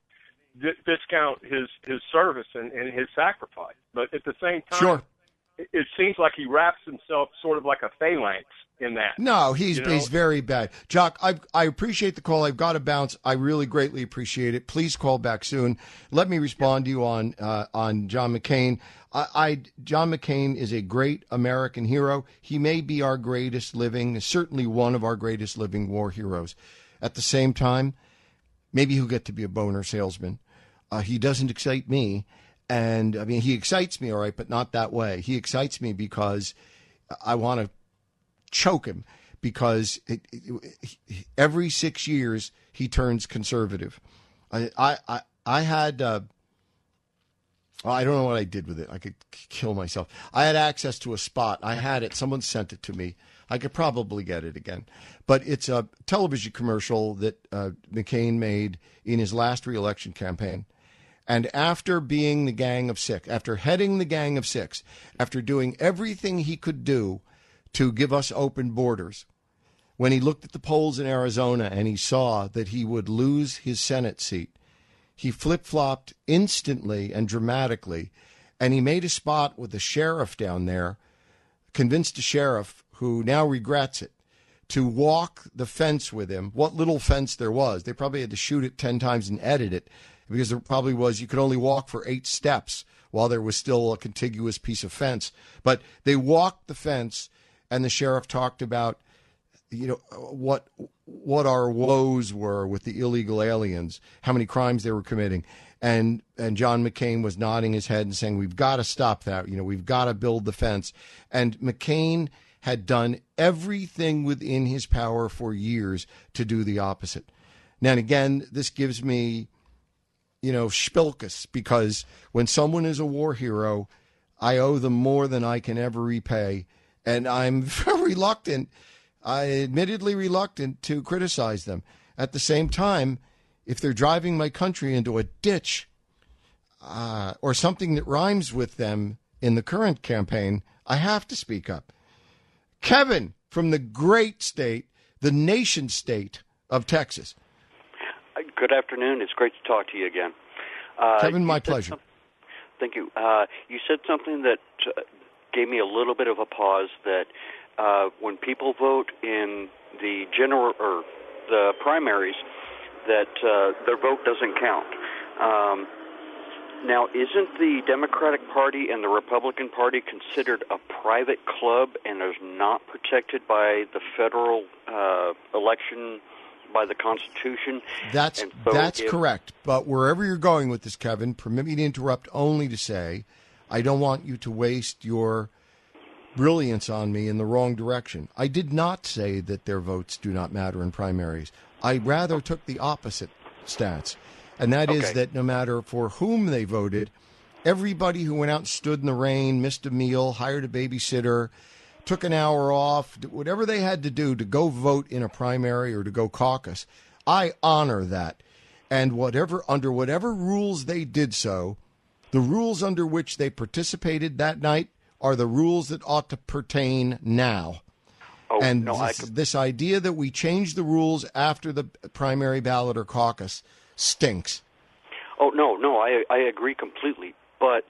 [0.60, 3.74] d- discount his his service and, and his sacrifice.
[3.92, 5.02] But at the same time, sure
[5.58, 8.46] it seems like he wraps himself sort of like a phalanx
[8.80, 9.18] in that.
[9.18, 9.90] No, he's you know?
[9.90, 10.70] he's very bad.
[10.88, 12.44] Jock, I I appreciate the call.
[12.44, 13.16] I've got to bounce.
[13.24, 14.66] I really greatly appreciate it.
[14.66, 15.78] Please call back soon.
[16.10, 18.78] Let me respond to you on uh, on John McCain.
[19.12, 22.24] I, I John McCain is a great American hero.
[22.40, 26.54] He may be our greatest living, certainly one of our greatest living war heroes.
[27.00, 27.94] At the same time,
[28.72, 30.38] maybe he'll get to be a boner salesman.
[30.90, 32.26] Uh, he doesn't excite me.
[32.68, 35.20] And I mean, he excites me, all right, but not that way.
[35.20, 36.54] He excites me because
[37.24, 37.70] I want to
[38.50, 39.04] choke him
[39.40, 40.98] because it, it,
[41.36, 44.00] every six years he turns conservative.
[44.52, 46.20] I, I, I had, uh,
[47.84, 48.88] I don't know what I did with it.
[48.90, 50.08] I could kill myself.
[50.34, 51.60] I had access to a spot.
[51.62, 52.14] I had it.
[52.14, 53.16] Someone sent it to me.
[53.48, 54.84] I could probably get it again.
[55.26, 60.66] But it's a television commercial that uh, McCain made in his last reelection campaign
[61.28, 64.82] and after being the Gang of Six, after heading the Gang of Six,
[65.20, 67.20] after doing everything he could do
[67.74, 69.26] to give us open borders,
[69.98, 73.58] when he looked at the polls in Arizona and he saw that he would lose
[73.58, 74.56] his Senate seat,
[75.14, 78.10] he flip flopped instantly and dramatically.
[78.58, 80.96] And he made a spot with the sheriff down there,
[81.74, 84.12] convinced the sheriff, who now regrets it,
[84.68, 87.82] to walk the fence with him, what little fence there was.
[87.82, 89.88] They probably had to shoot it 10 times and edit it
[90.30, 93.92] because there probably was, you could only walk for eight steps while there was still
[93.92, 95.32] a contiguous piece of fence.
[95.62, 97.30] But they walked the fence,
[97.70, 98.98] and the sheriff talked about,
[99.70, 100.68] you know, what
[101.04, 105.44] what our woes were with the illegal aliens, how many crimes they were committing.
[105.80, 109.48] And and John McCain was nodding his head and saying, "We've got to stop that.
[109.48, 110.92] You know, we've got to build the fence."
[111.30, 112.28] And McCain
[112.62, 117.30] had done everything within his power for years to do the opposite.
[117.80, 119.48] Now, and again, this gives me,
[120.42, 123.88] you know, spilkus because when someone is a war hero,
[124.40, 126.66] I owe them more than I can ever repay.
[127.04, 128.68] And I'm reluctant,
[129.22, 131.82] I admittedly reluctant to criticize them.
[132.16, 133.18] At the same time,
[133.66, 135.88] if they're driving my country into a ditch
[136.80, 141.68] uh, or something that rhymes with them in the current campaign, I have to speak
[141.68, 141.92] up.
[142.80, 144.86] Kevin from the great state,
[145.20, 147.34] the nation state of Texas.
[148.58, 149.22] Good afternoon.
[149.22, 150.32] It's great to talk to you again.
[150.98, 151.90] Uh, Kevin, my pleasure.
[151.90, 152.00] some-
[152.80, 153.10] Thank you.
[153.16, 155.02] Uh, you said something that uh,
[155.52, 156.88] gave me a little bit of a pause.
[157.04, 157.26] That
[157.78, 159.68] uh, when people vote in
[160.00, 161.02] the general or
[161.48, 162.34] the primaries,
[163.06, 164.86] that uh, their vote doesn't count.
[165.40, 165.86] Um,
[166.84, 172.36] now, isn't the Democratic Party and the Republican Party considered a private club and is
[172.42, 176.20] not protected by the federal uh, election
[176.72, 177.80] by the Constitution?
[178.12, 179.52] That's so that's if- correct.
[179.64, 183.24] But wherever you're going with this, Kevin, permit me to interrupt only to say,
[183.70, 185.50] I don't want you to waste your
[186.36, 188.28] brilliance on me in the wrong direction.
[188.36, 191.50] I did not say that their votes do not matter in primaries.
[191.82, 193.30] I rather took the opposite
[193.64, 194.16] stance,
[194.58, 195.12] and that is Okay.
[195.14, 197.10] that no matter for whom they voted,
[197.64, 201.48] everybody who went out and stood in the rain, missed a meal, hired a babysitter,
[202.08, 205.94] took an hour off, whatever they had to do to go vote in a primary
[205.94, 206.86] or to go caucus,
[207.26, 208.42] I honor that.
[208.90, 211.76] And whatever under whatever rules they did so,
[212.30, 214.88] the rules under which they participated that night
[215.20, 217.82] are the rules that ought to pertain now.
[218.50, 221.84] Oh, and no, this, this idea that we change the rules after the
[222.14, 223.62] primary ballot or caucus
[223.96, 224.62] stinks.
[225.38, 227.34] Oh no, no, I I agree completely.
[227.60, 227.84] But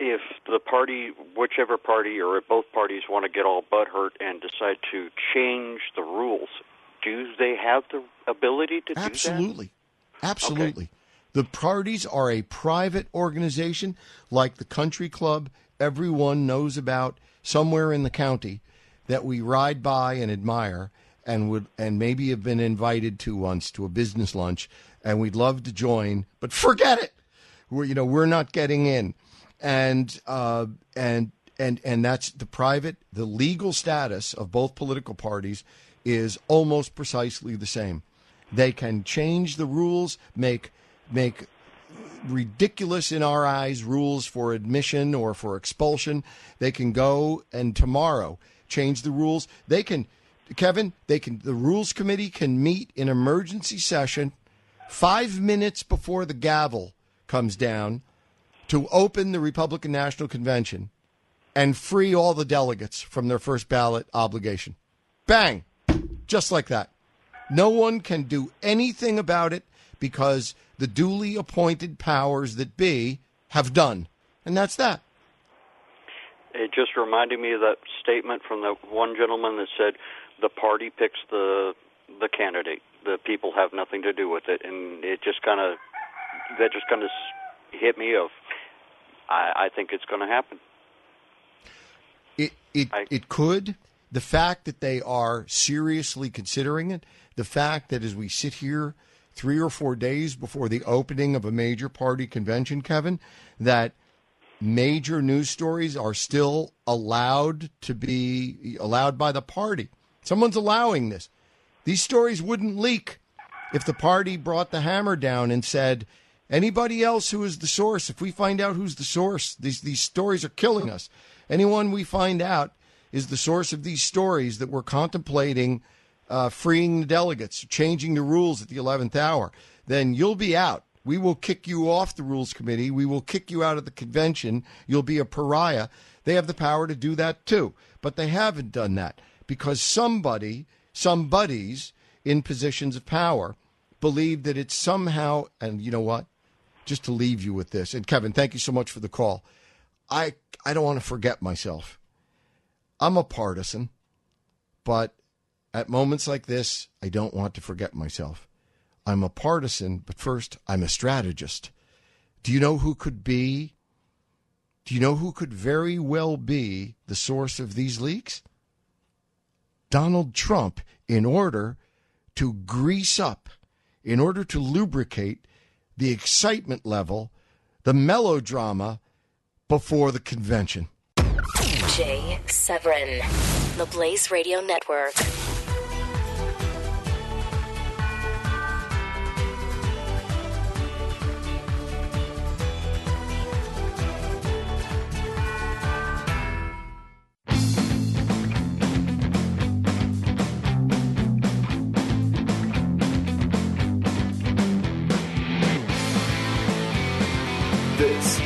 [0.00, 4.40] if the party, whichever party or if both parties want to get all butthurt and
[4.40, 6.48] decide to change the rules,
[7.04, 9.04] do they have the ability to do that?
[9.04, 9.70] Absolutely.
[10.22, 10.88] Absolutely.
[11.32, 13.96] The parties are a private organization
[14.30, 18.60] like the country club everyone knows about somewhere in the county
[19.06, 20.90] that we ride by and admire
[21.24, 24.68] and would and maybe have been invited to once to a business lunch
[25.02, 27.12] and we'd love to join but forget it
[27.70, 29.14] we're you know we're not getting in
[29.60, 35.64] and uh, and and and that's the private the legal status of both political parties
[36.04, 38.02] is almost precisely the same.
[38.52, 40.72] They can change the rules make
[41.10, 41.46] make
[42.26, 46.22] ridiculous in our eyes rules for admission or for expulsion.
[46.58, 48.38] They can go and tomorrow
[48.68, 49.48] change the rules.
[49.68, 50.06] They can
[50.56, 54.32] kevin they can the rules committee can meet in emergency session
[54.88, 56.92] 5 minutes before the gavel
[57.28, 58.02] comes down
[58.70, 60.90] to open the Republican National Convention
[61.56, 64.76] and free all the delegates from their first ballot obligation.
[65.26, 65.64] Bang!
[66.28, 66.90] Just like that.
[67.50, 69.64] No one can do anything about it
[69.98, 73.18] because the duly appointed powers that be
[73.48, 74.06] have done.
[74.46, 75.00] And that's that.
[76.54, 79.94] It just reminded me of that statement from the one gentleman that said
[80.40, 81.72] the party picks the
[82.20, 82.82] the candidate.
[83.04, 85.76] The people have nothing to do with it, and it just kind of
[86.60, 87.10] that just kind of
[87.72, 88.30] hit me of
[89.30, 90.58] I, I think it's going to happen.
[92.36, 93.76] It it I- it could.
[94.12, 98.96] The fact that they are seriously considering it, the fact that as we sit here
[99.32, 103.20] three or four days before the opening of a major party convention, Kevin,
[103.60, 103.92] that
[104.60, 109.88] major news stories are still allowed to be allowed by the party.
[110.22, 111.28] Someone's allowing this.
[111.84, 113.20] These stories wouldn't leak
[113.72, 116.04] if the party brought the hammer down and said,
[116.50, 120.00] anybody else who is the source, if we find out who's the source, these, these
[120.00, 121.08] stories are killing us.
[121.48, 122.72] Anyone we find out
[123.12, 125.82] is the source of these stories that we're contemplating
[126.28, 129.50] uh, freeing the delegates, changing the rules at the 11th hour,
[129.86, 130.84] then you'll be out.
[131.04, 132.90] We will kick you off the rules committee.
[132.90, 134.64] We will kick you out of the convention.
[134.86, 135.88] You'll be a pariah.
[136.24, 137.74] They have the power to do that too.
[138.00, 141.92] But they haven't done that because somebody, somebodies
[142.24, 143.56] in positions of power
[144.00, 146.26] believe that it's somehow, and you know what?
[146.90, 149.44] Just to leave you with this, and Kevin, thank you so much for the call.
[150.10, 150.34] I,
[150.66, 152.00] I don't want to forget myself.
[152.98, 153.90] I'm a partisan,
[154.82, 155.14] but
[155.72, 158.48] At moments like this, I don't want to forget myself.
[159.06, 161.70] I'm a partisan, but first, I'm a strategist.
[162.42, 163.74] Do you know who could be?
[164.84, 168.42] Do you know who could very well be the source of these leaks?
[169.90, 171.76] Donald Trump, in order
[172.36, 173.48] to grease up,
[174.02, 175.46] in order to lubricate
[175.96, 177.30] the excitement level,
[177.84, 179.00] the melodrama
[179.68, 180.88] before the convention.
[181.96, 183.20] Jay Severin,
[183.76, 185.14] the Blaze Radio Network.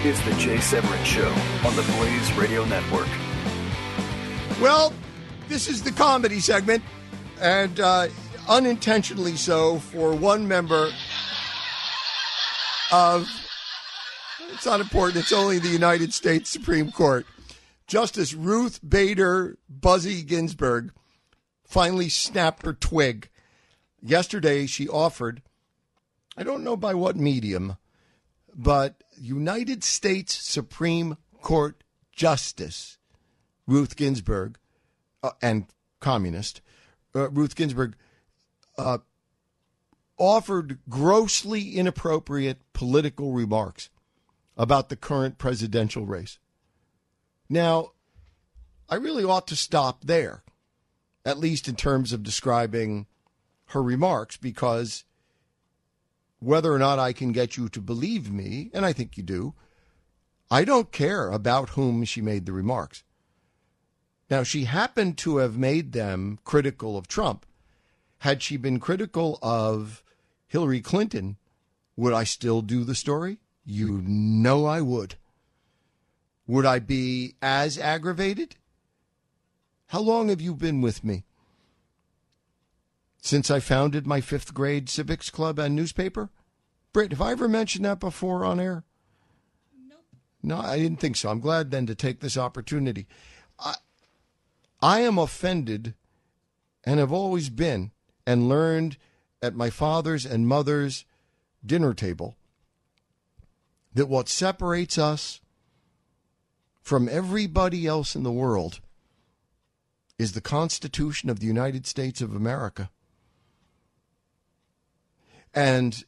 [0.04, 1.28] Is the Jay Severin Show
[1.64, 3.08] on the Blaze Radio Network.
[4.60, 4.92] Well,
[5.48, 6.82] this is the comedy segment,
[7.40, 8.08] and uh,
[8.46, 10.90] unintentionally so for one member
[12.92, 13.28] of.
[14.52, 15.22] It's not important.
[15.22, 17.24] It's only the United States Supreme Court.
[17.86, 20.92] Justice Ruth Bader Buzzy Ginsburg
[21.64, 23.30] finally snapped her twig.
[24.02, 25.40] Yesterday, she offered,
[26.36, 27.78] I don't know by what medium,
[28.54, 31.82] but United States Supreme Court
[32.12, 32.98] Justice
[33.66, 34.58] Ruth Ginsburg
[35.22, 35.66] uh, and
[36.00, 36.60] communist
[37.14, 37.96] uh, Ruth Ginsburg
[38.76, 38.98] uh,
[40.18, 43.90] offered grossly inappropriate political remarks
[44.56, 46.38] about the current presidential race.
[47.48, 47.92] Now,
[48.88, 50.42] I really ought to stop there,
[51.24, 53.06] at least in terms of describing
[53.66, 55.04] her remarks, because
[56.40, 59.54] whether or not I can get you to believe me, and I think you do,
[60.50, 63.02] I don't care about whom she made the remarks.
[64.30, 67.46] Now, she happened to have made them critical of Trump.
[68.18, 70.02] Had she been critical of
[70.46, 71.36] Hillary Clinton,
[71.96, 73.38] would I still do the story?
[73.64, 75.16] You know I would.
[76.46, 78.56] Would I be as aggravated?
[79.88, 81.24] How long have you been with me?
[83.24, 86.28] Since I founded my fifth grade civics club and newspaper?
[86.92, 88.84] Britt, have I ever mentioned that before on air?
[89.88, 90.04] Nope.
[90.42, 91.30] No, I didn't think so.
[91.30, 93.06] I'm glad then to take this opportunity.
[93.58, 93.76] I,
[94.82, 95.94] I am offended
[96.84, 97.92] and have always been
[98.26, 98.98] and learned
[99.40, 101.06] at my father's and mother's
[101.64, 102.36] dinner table
[103.94, 105.40] that what separates us
[106.82, 108.80] from everybody else in the world
[110.18, 112.90] is the Constitution of the United States of America.
[115.54, 116.04] And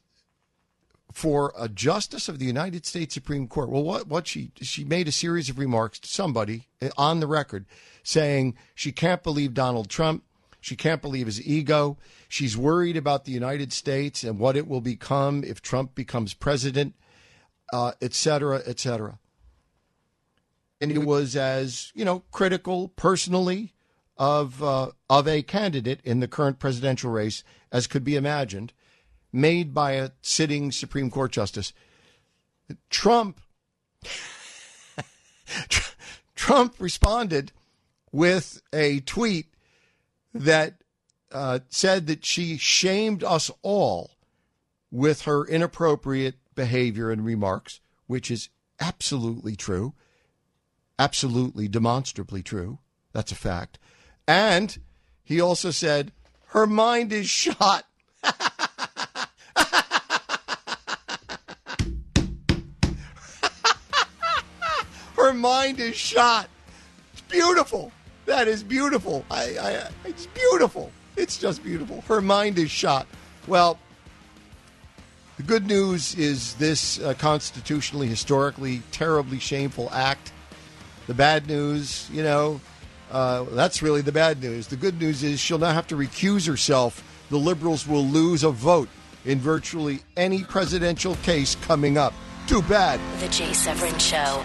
[1.13, 5.09] for a justice of the United States Supreme Court, well, what, what she she made
[5.09, 6.69] a series of remarks to somebody
[6.99, 7.65] on the record
[8.03, 10.25] saying she can't believe Donald Trump,
[10.61, 11.97] she can't believe his ego,
[12.29, 16.95] she's worried about the United States and what it will become if Trump becomes president,
[17.73, 19.19] uh, et cetera, et cetera.
[20.83, 23.73] And it was as you know critical personally
[24.19, 27.43] of uh, of a candidate in the current presidential race
[27.73, 28.75] as could be imagined
[29.37, 31.73] made by a sitting Supreme Court justice.
[32.91, 33.41] Trump
[36.35, 37.53] Trump responded
[38.13, 39.47] with a tweet
[40.35, 40.75] that
[41.33, 44.13] uh, said that she shamed us all
[44.91, 48.49] with her inappropriate behavior and remarks, which is
[48.81, 49.95] absolutely true,
[50.99, 52.79] absolutely demonstrably true.
[53.13, 53.79] That's a fact.
[54.29, 54.79] And
[55.23, 56.13] he also said
[56.49, 57.85] her mind is shot.
[65.27, 66.49] her mind is shot.
[67.13, 67.91] It's beautiful.
[68.27, 69.25] That is beautiful.
[69.29, 70.93] I, I, it's beautiful.
[71.17, 72.03] It's just beautiful.
[72.03, 73.09] Her mind is shot.
[73.49, 73.79] Well,
[75.37, 80.33] the good news is this uh, constitutionally, historically, terribly shameful act.
[81.09, 82.61] The bad news, you know,
[83.11, 84.69] uh, that's really the bad news.
[84.69, 87.03] The good news is she'll not have to recuse herself.
[87.31, 88.89] The liberals will lose a vote
[89.25, 92.15] in virtually any presidential case coming up.
[92.47, 93.01] Too bad.
[93.21, 94.45] The Jay Severin Show,